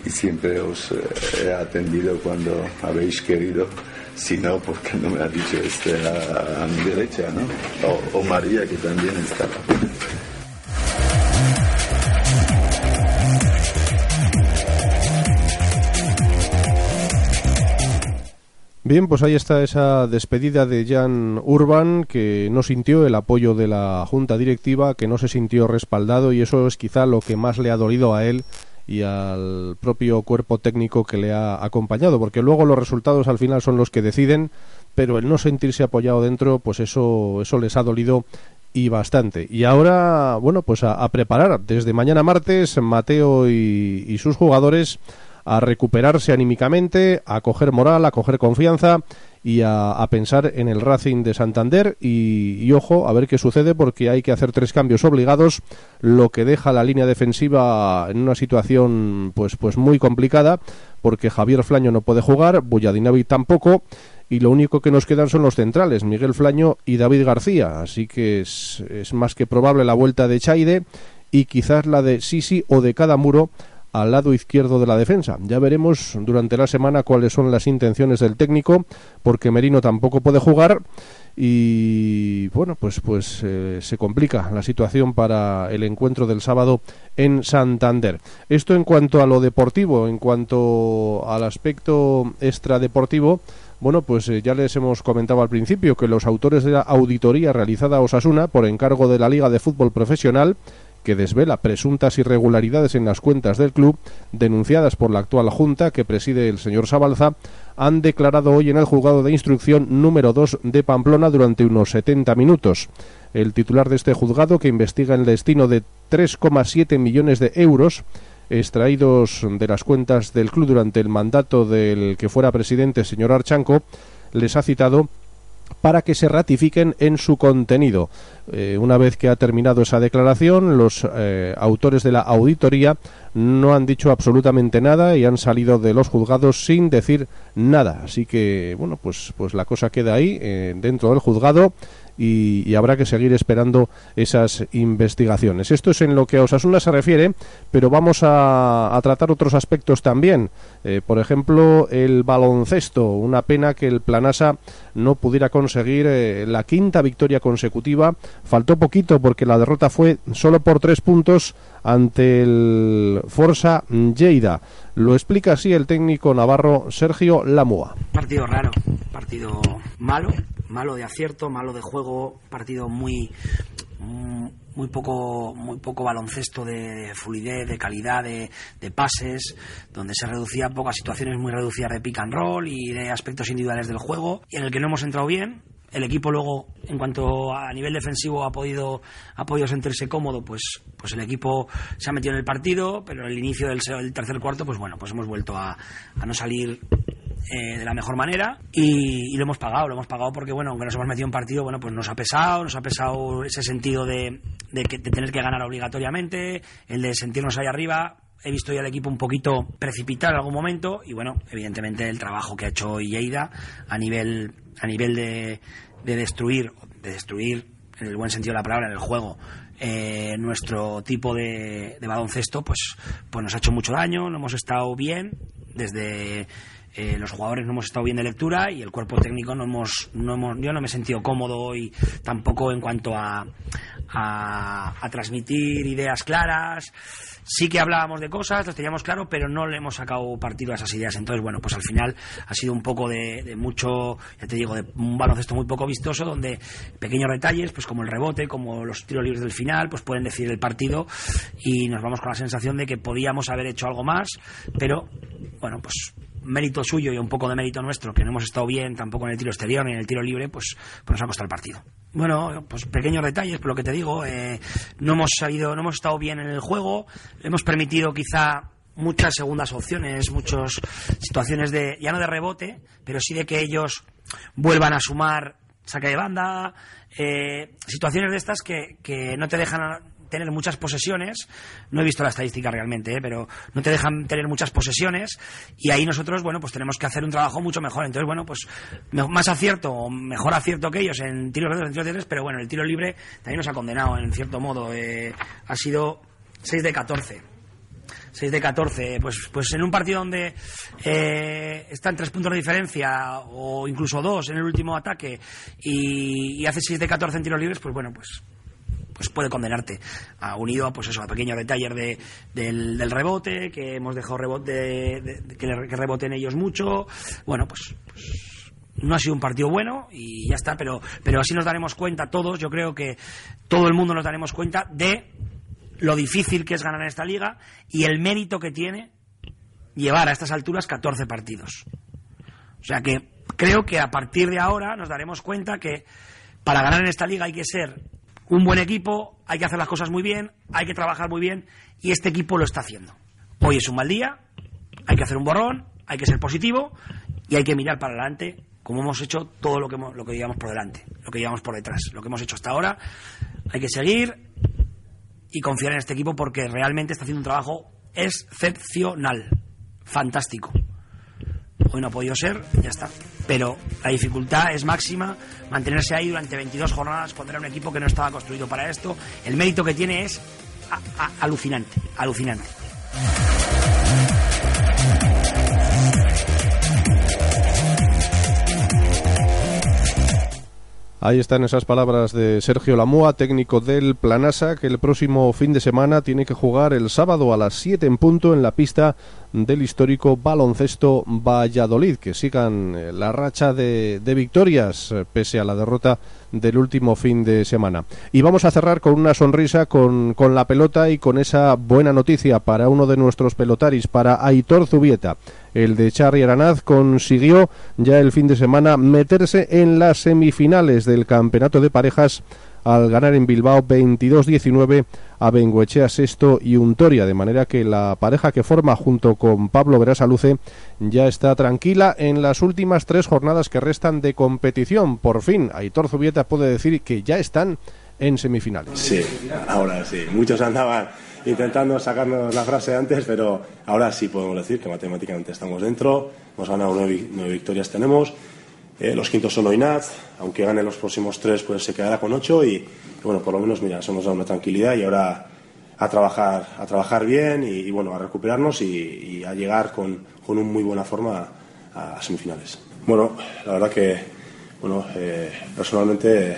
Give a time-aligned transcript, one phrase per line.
[0.10, 0.98] siempre os eh,
[1.46, 3.68] he atendido cuando habéis querido.
[4.16, 7.88] Si no, porque no me ha dicho este a, mi derecha, ¿no?
[7.88, 9.54] O, o María, que también estaba.
[18.92, 23.70] Bien, pues ahí está esa despedida de Jan Urban, que no sintió el apoyo de
[23.70, 27.58] la junta directiva, que no se sintió respaldado y eso es quizá lo que más
[27.58, 28.44] le ha dolido a él
[28.86, 33.62] y al propio cuerpo técnico que le ha acompañado, porque luego los resultados al final
[33.62, 34.52] son los que deciden,
[34.94, 38.26] pero el no sentirse apoyado dentro, pues eso, eso les ha dolido
[38.74, 39.48] y bastante.
[39.50, 45.00] Y ahora, bueno, pues a, preparar desde mañana martes Mateo y sus jugadores
[45.46, 49.00] a recuperarse anímicamente, a coger moral, a coger confianza
[49.44, 51.98] y a, pensar en el Racing de Santander.
[52.00, 55.62] Y, ojo a ver qué sucede porque hay que hacer tres cambios obligados
[56.00, 60.60] lo que deja la línea defensiva en una situación pues pues muy complicada
[61.02, 63.84] porque Javier Flaño no puede jugar Bulladinavi tampoco
[64.30, 67.82] y lo único que nos quedan son los centrales Miguel Flaño y David García.
[67.82, 70.84] Así que es, es más que probable la vuelta de Chaide
[71.32, 73.50] y quizás la de Sisi o de cada muro
[73.92, 75.38] al lado izquierdo de la defensa.
[75.42, 78.86] Ya veremos durante la semana cuáles son las intenciones del técnico,
[79.24, 80.82] porque Merino tampoco puede jugar
[81.36, 86.82] y bueno, pues pues eh, se complica la situación para el encuentro del sábado
[87.16, 88.20] en Santander.
[88.50, 93.40] Esto en cuanto a lo deportivo, en cuanto al aspecto extradeportivo,
[93.80, 97.52] bueno, pues eh, ya les hemos comentado al principio que los autores de la auditoría
[97.52, 100.56] realizada a Osasuna por encargo de la Liga de Fútbol Profesional
[101.04, 103.98] que desvela presuntas irregularidades en las cuentas del club
[104.32, 107.34] denunciadas por la actual junta que preside el señor Sabalza
[107.76, 112.36] han declarado hoy en el juzgado de instrucción número 2 de Pamplona durante unos 70
[112.36, 112.90] minutos.
[113.34, 118.04] El titular de este juzgado, que investiga el destino de 3,7 millones de euros
[118.50, 123.82] extraídos de las cuentas del club durante el mandato del que fuera presidente, señor Archanco,
[124.34, 125.08] les ha citado
[125.82, 128.10] para que se ratifiquen en su contenido.
[128.52, 132.98] Eh, una vez que ha terminado esa declaración, los eh, autores de la auditoría
[133.34, 138.02] no han dicho absolutamente nada y han salido de los juzgados sin decir nada.
[138.04, 141.74] Así que, bueno, pues, pues la cosa queda ahí, eh, dentro del juzgado
[142.24, 145.72] y, habrá que seguir esperando esas investigaciones.
[145.72, 147.34] Esto es en lo que a Osasuna se refiere,
[147.72, 150.52] pero vamos a, tratar otros aspectos también.
[150.84, 153.12] Eh, por ejemplo, el baloncesto.
[153.12, 154.58] Una pena que el Planasa
[154.94, 158.14] no pudiera conseguir eh, la quinta victoria consecutiva.
[158.44, 164.62] Faltó poquito porque la derrota fue solo por tres puntos ante el Forza Lleida.
[164.94, 167.96] Lo explica así el técnico navarro Sergio Lamua.
[168.12, 168.72] Partido raro,
[169.12, 169.62] partido
[169.98, 170.30] malo,
[170.72, 173.32] malo de acierto, malo de juego, partido muy
[174.76, 179.56] muy poco muy poco baloncesto de, fluidez, de calidad, de, pases,
[179.94, 183.88] donde se reducía pocas situaciones muy reducidas de pick and roll y de aspectos individuales
[183.88, 187.54] del juego, y en el que no hemos entrado bien, el equipo luego en cuanto
[187.54, 189.02] a nivel defensivo ha podido
[189.36, 190.62] ha podido sentirse cómodo pues
[190.98, 193.82] pues el equipo se ha metido en el partido pero el inicio del,
[194.14, 195.78] tercer cuarto pues bueno pues hemos vuelto a,
[196.26, 196.80] no salir
[197.50, 200.86] eh, de la mejor manera y, lo hemos pagado lo hemos pagado porque bueno aunque
[200.86, 204.06] nos hemos metido en partido bueno pues nos ha pesado nos ha pesado ese sentido
[204.06, 208.18] de, de, que, de tener que ganar obligatoriamente el de sentirnos ahí arriba.
[208.44, 212.18] He visto ya el equipo un poquito precipitar en algún momento y bueno, evidentemente el
[212.18, 213.52] trabajo que ha hecho Lleida
[213.88, 215.60] a nivel a nivel de,
[216.04, 217.68] de destruir, de destruir
[218.00, 219.38] en el buen sentido de la palabra, en el juego,
[219.80, 222.96] eh, nuestro tipo de, de, baloncesto, pues,
[223.30, 225.38] pues nos ha hecho mucho daño, no hemos estado bien,
[225.76, 226.48] desde
[226.96, 230.10] eh, los jugadores no hemos estado bien de lectura y el cuerpo técnico no hemos,
[230.14, 231.92] no hemos yo no me he sentido cómodo y
[232.24, 233.46] tampoco en cuanto a,
[234.14, 236.92] a, transmitir ideas claras
[237.44, 240.76] sí que hablábamos de cosas, las teníamos claro, pero no le hemos sacado partido a
[240.76, 241.16] esas ideas.
[241.16, 242.16] Entonces, bueno, pues al final
[242.48, 246.24] ha sido un poco de, mucho, ya te digo, de un baloncesto muy poco vistoso,
[246.24, 246.60] donde
[247.00, 250.52] pequeños detalles, pues como el rebote, como los tiros libres del final, pues pueden decidir
[250.52, 251.08] el partido
[251.60, 254.30] y nos vamos con la sensación de que podíamos haber hecho algo más,
[254.78, 255.10] pero
[255.60, 258.96] bueno, pues mérito suyo y un poco de mérito nuestro, que no hemos estado bien
[258.96, 260.76] tampoco en el tiro exterior ni en el tiro libre, pues,
[261.06, 261.84] pues nos ha costado el partido.
[262.14, 264.60] Bueno, pues pequeños detalles, por lo que te digo, eh,
[265.00, 267.06] no hemos salido, no hemos estado bien en el juego,
[267.42, 270.82] hemos permitido quizá muchas segundas opciones, muchas
[271.20, 274.04] situaciones de, ya no de rebote, pero sí de que ellos
[274.56, 276.74] vuelvan a sumar saque de banda,
[277.18, 281.48] eh, situaciones de estas que, que no te dejan tener muchas posesiones,
[281.92, 283.20] no he visto la estadística realmente, ¿eh?
[283.22, 285.38] pero no te dejan tener muchas posesiones
[285.78, 288.06] y ahí nosotros, bueno, pues tenemos que hacer un trabajo mucho mejor.
[288.06, 288.68] Entonces, bueno, pues
[289.12, 292.60] más acierto o mejor acierto que ellos en tiros de en tiros libres, pero bueno,
[292.60, 294.92] el tiro libre también nos ha condenado en cierto modo.
[294.94, 295.34] Eh,
[295.68, 296.22] ha sido
[296.64, 297.42] 6 de 14.
[298.32, 300.54] 6 de 14, pues, pues en un partido donde
[301.04, 305.40] eh, están tres puntos de diferencia o incluso dos en el último ataque
[305.80, 308.42] y, y hace 6 de 14 en tiros libres, pues bueno, pues
[309.22, 310.00] pues puede condenarte
[310.40, 312.18] a, unido pues eso a pequeños detalles de,
[312.56, 315.22] del, rebote que hemos dejado rebote
[315.60, 317.06] que, reboten ellos mucho.
[317.46, 321.54] Bueno pues, pues, no ha sido un partido bueno y ya está pero pero así
[321.54, 322.60] nos daremos cuenta todos.
[322.60, 323.18] Yo creo que
[323.68, 325.32] todo el mundo nos daremos cuenta de
[326.00, 329.12] lo difícil que es ganar en esta liga y el mérito que tiene
[329.94, 331.86] llevar a estas alturas 14 partidos.
[332.80, 336.06] O sea que creo que a partir de ahora nos daremos cuenta que
[336.64, 338.02] para ganar en esta liga hay que ser
[338.52, 341.66] un buen equipo, hay que hacer las cosas muy bien, hay que trabajar muy bien
[342.02, 343.16] y este equipo lo está haciendo.
[343.62, 344.40] Hoy es un mal día,
[345.08, 346.92] hay que hacer un borrón, hay que ser positivo
[347.48, 350.70] y hay que mirar para adelante como hemos hecho todo lo que, que llevamos por
[350.70, 352.98] delante, lo que llevamos por detrás, lo que hemos hecho hasta ahora.
[353.72, 354.36] Hay que seguir
[355.50, 359.48] y confiar en este equipo porque realmente está haciendo un trabajo excepcional,
[360.04, 360.74] fantástico.
[361.92, 363.10] Hoy no ha podido ser, ya está
[363.52, 365.36] pero la dificultad es máxima.
[365.70, 369.58] Mantenerse ahí durante 22 jornadas cuando un equipo que no estaba construido para esto, el
[369.58, 370.40] mérito que tiene es
[371.42, 372.64] alucinante, alucinante.
[381.24, 385.80] Ahí están esas palabras de Sergio Lamua, técnico del Planasa, que el próximo fin de
[385.80, 389.16] semana tiene que jugar el sábado a las 7 en punto en la pista
[389.54, 392.18] del histórico baloncesto Valladolid.
[392.18, 396.18] Que sigan eh, la racha de, de victorias eh, pese a la derrota
[396.52, 398.06] del último fin de semana.
[398.32, 402.14] Y vamos a cerrar con una sonrisa con, con la pelota y con esa buena
[402.14, 405.38] noticia para uno de nuestros pelotaris, para Aitor Zubieta.
[405.74, 411.26] El de Charri Aranaz consiguió ya el fin de semana meterse en las semifinales del
[411.26, 412.44] campeonato de parejas
[412.84, 415.06] al ganar en Bilbao 22-19
[415.42, 419.98] a Bengoechea Sexto y Untoria, de manera que la pareja que forma junto con Pablo
[419.98, 420.58] Verasaluce
[421.00, 425.18] ya está tranquila en las últimas tres jornadas que restan de competición.
[425.18, 427.80] Por fin, Aitor Zubieta puede decir que ya están
[428.20, 429.00] en semifinales.
[429.00, 429.26] Sí,
[429.68, 430.26] ahora sí.
[430.32, 431.10] Muchos andaban
[431.44, 436.70] intentando sacarnos la frase antes, pero ahora sí podemos decir que matemáticamente estamos dentro, hemos
[436.70, 438.32] ganado nueve, victorias tenemos,
[439.02, 442.64] eh, los quintos son Oinaz, aunque gane los próximos tres, pues se quedará con ocho
[442.64, 442.86] y,
[443.24, 445.48] bueno, por lo menos, mira, eso nos da una tranquilidad y ahora
[445.98, 450.68] a trabajar, a trabajar bien y, bueno, a recuperarnos y, a llegar con, con una
[450.68, 451.50] muy buena forma
[451.96, 452.78] a, semifinales.
[453.08, 453.32] Bueno,
[453.66, 454.20] la verdad que,
[454.80, 456.56] bueno, eh, personalmente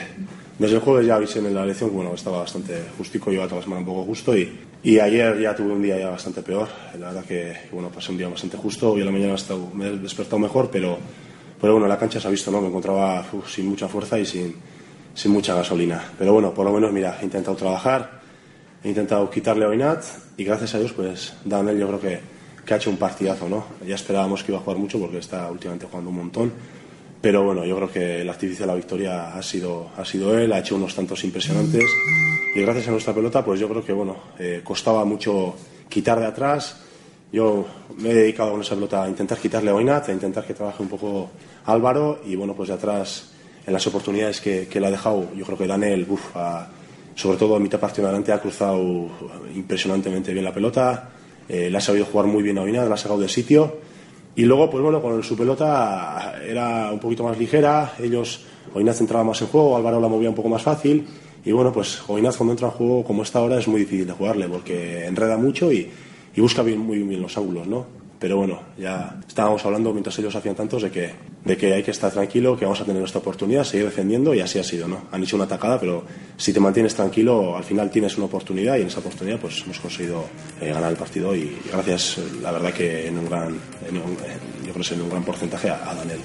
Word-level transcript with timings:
desde 0.59 0.75
el 0.75 0.81
jueves 0.81 1.07
ya 1.07 1.15
avisé 1.15 1.39
en 1.39 1.53
la 1.53 1.63
elección 1.63 1.91
que 1.91 1.95
bueno, 1.95 2.13
estaba 2.13 2.39
bastante 2.39 2.75
justico, 2.97 3.31
llevaba 3.31 3.47
toda 3.47 3.61
la 3.61 3.63
semana 3.63 3.79
un 3.79 3.85
poco 3.85 4.03
justo 4.03 4.37
y, 4.37 4.51
y 4.83 4.99
ayer 4.99 5.39
ya 5.39 5.55
tuve 5.55 5.71
un 5.71 5.81
día 5.81 5.97
ya 5.97 6.09
bastante 6.09 6.41
peor. 6.41 6.67
La 6.99 7.07
verdad 7.07 7.23
que 7.23 7.53
bueno, 7.71 7.87
pasé 7.89 8.11
un 8.11 8.17
día 8.17 8.27
bastante 8.27 8.57
justo. 8.57 8.91
Hoy 8.91 9.01
a 9.01 9.05
la 9.05 9.11
mañana 9.11 9.35
me 9.73 9.87
he 9.87 9.97
despertado 9.97 10.39
mejor, 10.39 10.69
pero, 10.69 10.97
pero 11.63 11.75
bueno, 11.75 11.87
la 11.87 11.97
cancha 11.97 12.19
se 12.19 12.27
ha 12.27 12.29
visto, 12.29 12.51
¿no? 12.51 12.59
Me 12.59 12.67
encontraba 12.67 13.25
sin 13.47 13.67
mucha 13.67 13.87
fuerza 13.87 14.19
y 14.19 14.25
sin, 14.25 14.53
sin 15.13 15.31
mucha 15.31 15.55
gasolina. 15.55 16.11
Pero 16.19 16.33
bueno, 16.33 16.53
por 16.53 16.65
lo 16.65 16.73
menos, 16.73 16.91
mira, 16.91 17.17
he 17.21 17.23
intentado 17.23 17.55
trabajar, 17.55 18.19
he 18.83 18.89
intentado 18.89 19.29
quitarle 19.29 19.63
a 19.63 19.69
Oinat 19.69 20.03
y 20.35 20.43
gracias 20.43 20.75
a 20.75 20.79
Dios, 20.79 20.91
pues 20.91 21.33
Daniel 21.45 21.79
yo 21.79 21.87
creo 21.87 22.01
que, 22.01 22.19
que 22.65 22.73
ha 22.73 22.75
hecho 22.75 22.89
un 22.89 22.97
partidazo, 22.97 23.47
¿no? 23.47 23.63
Ya 23.87 23.95
esperábamos 23.95 24.43
que 24.43 24.51
iba 24.51 24.59
a 24.59 24.61
jugar 24.61 24.77
mucho 24.77 24.99
porque 24.99 25.19
está 25.19 25.49
últimamente 25.49 25.85
jugando 25.85 26.09
un 26.09 26.17
montón 26.17 26.51
pero 27.23 27.41
bueno, 27.41 27.63
yo 27.63 27.77
creo 27.77 27.89
que 27.89 28.21
el 28.21 28.29
artífice 28.29 28.63
de 28.63 28.67
la 28.67 28.75
victoria 28.75 29.33
ha 29.33 29.41
sido, 29.41 29.91
ha 29.95 30.03
sido 30.03 30.37
él, 30.37 30.51
ha 30.51 30.59
hecho 30.59 30.75
unos 30.75 30.93
tantos 30.93 31.23
impresionantes 31.23 31.85
y 32.53 32.59
gracias 32.59 32.89
a 32.89 32.91
nuestra 32.91 33.13
pelota, 33.13 33.45
pues 33.45 33.61
yo 33.61 33.69
creo 33.69 33.81
que 33.81 33.93
bueno, 33.93 34.17
eh, 34.37 34.59
costaba 34.61 35.05
mucho 35.05 35.55
quitar 35.87 36.19
de 36.19 36.25
atrás. 36.25 36.81
Yo 37.33 37.65
me 37.97 38.11
he 38.11 38.13
dedicado 38.13 38.51
con 38.51 38.61
esa 38.61 38.75
pelota 38.75 39.03
a 39.03 39.09
intentar 39.09 39.39
quitarle 39.39 39.71
a 39.71 39.73
Oinat, 39.73 40.07
a 40.07 40.13
intentar 40.13 40.45
que 40.45 40.53
trabaje 40.53 40.83
un 40.83 40.87
poco 40.87 41.31
Álvaro 41.65 42.21
y 42.23 42.35
bueno, 42.35 42.53
pues 42.53 42.69
de 42.69 42.75
atrás 42.75 43.31
en 43.65 43.73
las 43.73 43.87
oportunidades 43.87 44.39
que, 44.39 44.67
que 44.67 44.79
le 44.79 44.85
ha 44.85 44.91
dejado, 44.91 45.33
yo 45.35 45.43
creo 45.43 45.57
que 45.57 45.65
Daniel, 45.65 46.05
uf, 46.07 46.21
sobre 47.15 47.37
todo 47.39 47.55
a 47.55 47.59
mitad 47.59 47.79
partido 47.79 48.07
adelante, 48.07 48.31
ha 48.31 48.39
cruzado 48.39 49.09
impresionantemente 49.55 50.31
bien 50.31 50.45
la 50.45 50.53
pelota, 50.53 51.09
eh, 51.49 51.71
le 51.71 51.77
ha 51.77 51.81
sabido 51.81 52.05
jugar 52.05 52.27
muy 52.27 52.43
bien 52.43 52.59
a 52.59 52.61
Oinat, 52.61 52.87
la 52.87 52.93
ha 52.93 52.97
sacado 52.97 53.19
del 53.19 53.29
sitio 53.29 53.77
y 54.35 54.43
luego, 54.43 54.69
pues 54.69 54.83
bueno, 54.83 55.01
con 55.01 55.23
su 55.23 55.35
pelota 55.35 56.35
era 56.47 56.91
un 56.91 56.99
poquito 56.99 57.23
más 57.23 57.35
ligera, 57.39 57.93
ellos, 57.99 58.45
Oinaz 58.75 59.01
entraba 59.01 59.23
más 59.23 59.41
en 59.41 59.47
juego, 59.47 59.75
Álvaro 59.75 59.99
la 59.99 60.07
movía 60.07 60.29
un 60.29 60.35
poco 60.35 60.49
más 60.49 60.61
fácil, 60.61 61.07
y 61.43 61.51
bueno, 61.51 61.73
pues 61.73 61.99
Oinaz 62.07 62.37
cuando 62.37 62.53
entra 62.53 62.67
en 62.67 62.73
juego 62.73 63.03
como 63.03 63.23
esta 63.23 63.41
hora 63.41 63.57
es 63.57 63.67
muy 63.67 63.79
difícil 63.79 64.05
de 64.05 64.13
jugarle, 64.13 64.47
porque 64.47 65.07
enreda 65.07 65.35
mucho 65.37 65.71
y, 65.71 65.89
y 66.35 66.41
busca 66.41 66.61
bien, 66.63 66.79
muy 66.79 66.99
bien 67.03 67.21
los 67.21 67.37
ángulos, 67.37 67.67
¿no? 67.67 68.03
Pero 68.19 68.37
bueno, 68.37 68.61
ya 68.77 69.19
estábamos 69.27 69.65
hablando 69.65 69.91
mientras 69.91 70.17
ellos 70.17 70.33
hacían 70.33 70.55
tantos 70.55 70.81
de 70.83 70.89
que, 70.89 71.11
de 71.43 71.57
que 71.57 71.73
hay 71.73 71.83
que 71.83 71.91
estar 71.91 72.09
tranquilo, 72.09 72.57
que 72.57 72.63
vamos 72.63 72.79
a 72.79 72.85
tener 72.85 73.03
esta 73.03 73.19
oportunidad, 73.19 73.65
seguir 73.65 73.85
defendiendo 73.87 74.33
y 74.33 74.39
así 74.39 74.59
ha 74.59 74.63
sido, 74.63 74.87
¿no? 74.87 75.01
Han 75.11 75.23
hecho 75.23 75.35
una 75.35 75.43
atacada, 75.43 75.77
pero 75.77 76.05
si 76.37 76.53
te 76.53 76.61
mantienes 76.61 76.95
tranquilo, 76.95 77.57
al 77.57 77.65
final 77.65 77.91
tienes 77.91 78.15
una 78.15 78.27
oportunidad 78.27 78.77
y 78.77 78.81
en 78.81 78.87
esa 78.87 79.01
oportunidad 79.01 79.39
pues 79.39 79.61
hemos 79.65 79.77
conseguido 79.77 80.23
eh, 80.61 80.71
ganar 80.71 80.91
el 80.91 80.97
partido 80.97 81.35
y 81.35 81.53
gracias, 81.69 82.17
la 82.41 82.53
verdad 82.53 82.73
que 82.73 83.07
en 83.07 83.17
un 83.17 83.25
gran, 83.25 83.59
en 83.89 83.97
un, 83.97 84.15
yo 84.65 84.71
creo 84.71 84.85
que 84.85 84.93
en 84.93 85.01
un 85.01 85.09
gran 85.09 85.23
porcentaje 85.25 85.69
a, 85.69 85.91
a 85.91 85.93
Daniel. 85.93 86.19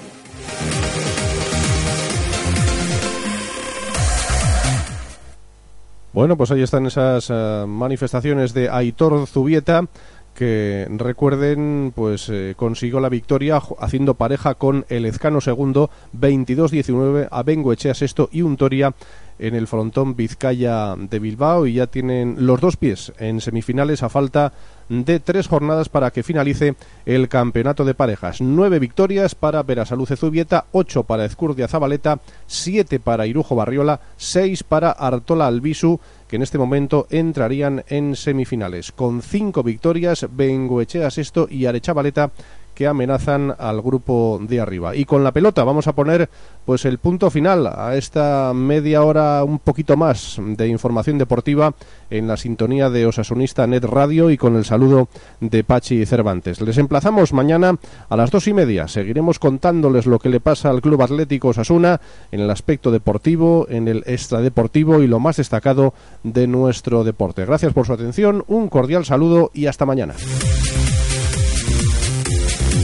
Bueno, 6.19 6.35
pues 6.35 6.51
ahí 6.51 6.61
están 6.61 6.85
esas 6.85 7.29
uh, 7.29 7.65
manifestaciones 7.65 8.53
de 8.53 8.67
Aitor 8.69 9.25
Zubieta 9.25 9.87
que 10.35 10.85
recuerden, 10.89 11.93
pues 11.95 12.27
eh, 12.27 12.55
consiguió 12.57 12.99
la 12.99 13.07
victoria 13.07 13.61
haciendo 13.79 14.15
pareja 14.15 14.55
con 14.55 14.85
el 14.89 15.05
Ezcano 15.05 15.39
segundo, 15.39 15.89
22-19, 16.19 17.29
a 17.31 17.43
Bengoechea 17.43 17.93
sexto 17.93 18.27
y 18.33 18.41
Untoria 18.41 18.93
en 19.39 19.55
el 19.55 19.67
frontón 19.67 20.15
Vizcaya 20.15 20.95
de 20.95 21.19
Bilbao 21.19 21.65
y 21.65 21.73
ya 21.73 21.87
tienen 21.87 22.35
los 22.45 22.61
dos 22.61 22.77
pies 22.77 23.13
en 23.17 23.41
semifinales 23.41 24.03
a 24.03 24.09
falta 24.09 24.53
de 24.89 25.19
tres 25.19 25.47
jornadas 25.47 25.87
para 25.87 26.11
que 26.11 26.23
finalice 26.23 26.75
el 27.05 27.29
campeonato 27.29 27.85
de 27.85 27.93
parejas. 27.93 28.41
Nueve 28.41 28.79
victorias 28.79 29.35
para 29.35 29.63
Perasaluce 29.63 30.17
Zubieta, 30.17 30.65
ocho 30.71 31.03
para 31.03 31.25
Ezcurdia 31.25 31.67
Zabaleta, 31.67 32.19
siete 32.47 32.99
para 32.99 33.27
Irujo 33.27 33.55
Barriola, 33.55 34.01
seis 34.17 34.63
para 34.63 34.91
Artola 34.91 35.47
Albisu 35.47 35.99
que 36.27 36.35
en 36.35 36.43
este 36.43 36.59
momento 36.59 37.07
entrarían 37.09 37.83
en 37.87 38.15
semifinales. 38.15 38.91
Con 38.91 39.23
cinco 39.23 39.63
victorias, 39.63 40.27
Bengoechea 40.31 41.09
sexto 41.09 41.47
y 41.49 41.65
Arechavaleta 41.65 42.31
que 42.79 42.87
amenazan 42.87 43.53
al 43.59 43.81
grupo 43.81 44.39
de 44.41 44.61
arriba. 44.61 44.95
Y 44.95 45.03
con 45.03 45.21
la 45.21 45.33
pelota 45.33 45.65
vamos 45.65 45.87
a 45.87 45.91
poner 45.91 46.29
pues 46.65 46.85
el 46.85 46.97
punto 46.97 47.29
final 47.29 47.67
a 47.67 47.97
esta 47.97 48.53
media 48.55 49.03
hora 49.03 49.43
un 49.43 49.59
poquito 49.59 49.97
más 49.97 50.37
de 50.39 50.65
información 50.69 51.17
deportiva 51.17 51.73
en 52.09 52.25
la 52.29 52.37
sintonía 52.37 52.89
de 52.89 53.05
Osasunista 53.05 53.67
Net 53.67 53.83
Radio 53.83 54.29
y 54.29 54.37
con 54.37 54.55
el 54.55 54.63
saludo 54.63 55.09
de 55.41 55.65
Pachi 55.65 56.05
Cervantes. 56.05 56.61
Les 56.61 56.77
emplazamos 56.77 57.33
mañana 57.33 57.77
a 58.07 58.15
las 58.15 58.31
dos 58.31 58.47
y 58.47 58.53
media. 58.53 58.87
Seguiremos 58.87 59.39
contándoles 59.39 60.05
lo 60.05 60.17
que 60.17 60.29
le 60.29 60.39
pasa 60.39 60.69
al 60.69 60.79
Club 60.79 61.01
Atlético 61.01 61.49
Osasuna 61.49 61.99
en 62.31 62.39
el 62.39 62.49
aspecto 62.49 62.91
deportivo, 62.91 63.67
en 63.69 63.89
el 63.89 64.05
extradeportivo 64.05 65.01
y 65.01 65.07
lo 65.07 65.19
más 65.19 65.35
destacado 65.35 65.93
de 66.23 66.47
nuestro 66.47 67.03
deporte. 67.03 67.43
Gracias 67.43 67.73
por 67.73 67.85
su 67.85 67.91
atención, 67.91 68.45
un 68.47 68.69
cordial 68.69 69.03
saludo 69.03 69.51
y 69.53 69.65
hasta 69.65 69.85
mañana. 69.85 70.15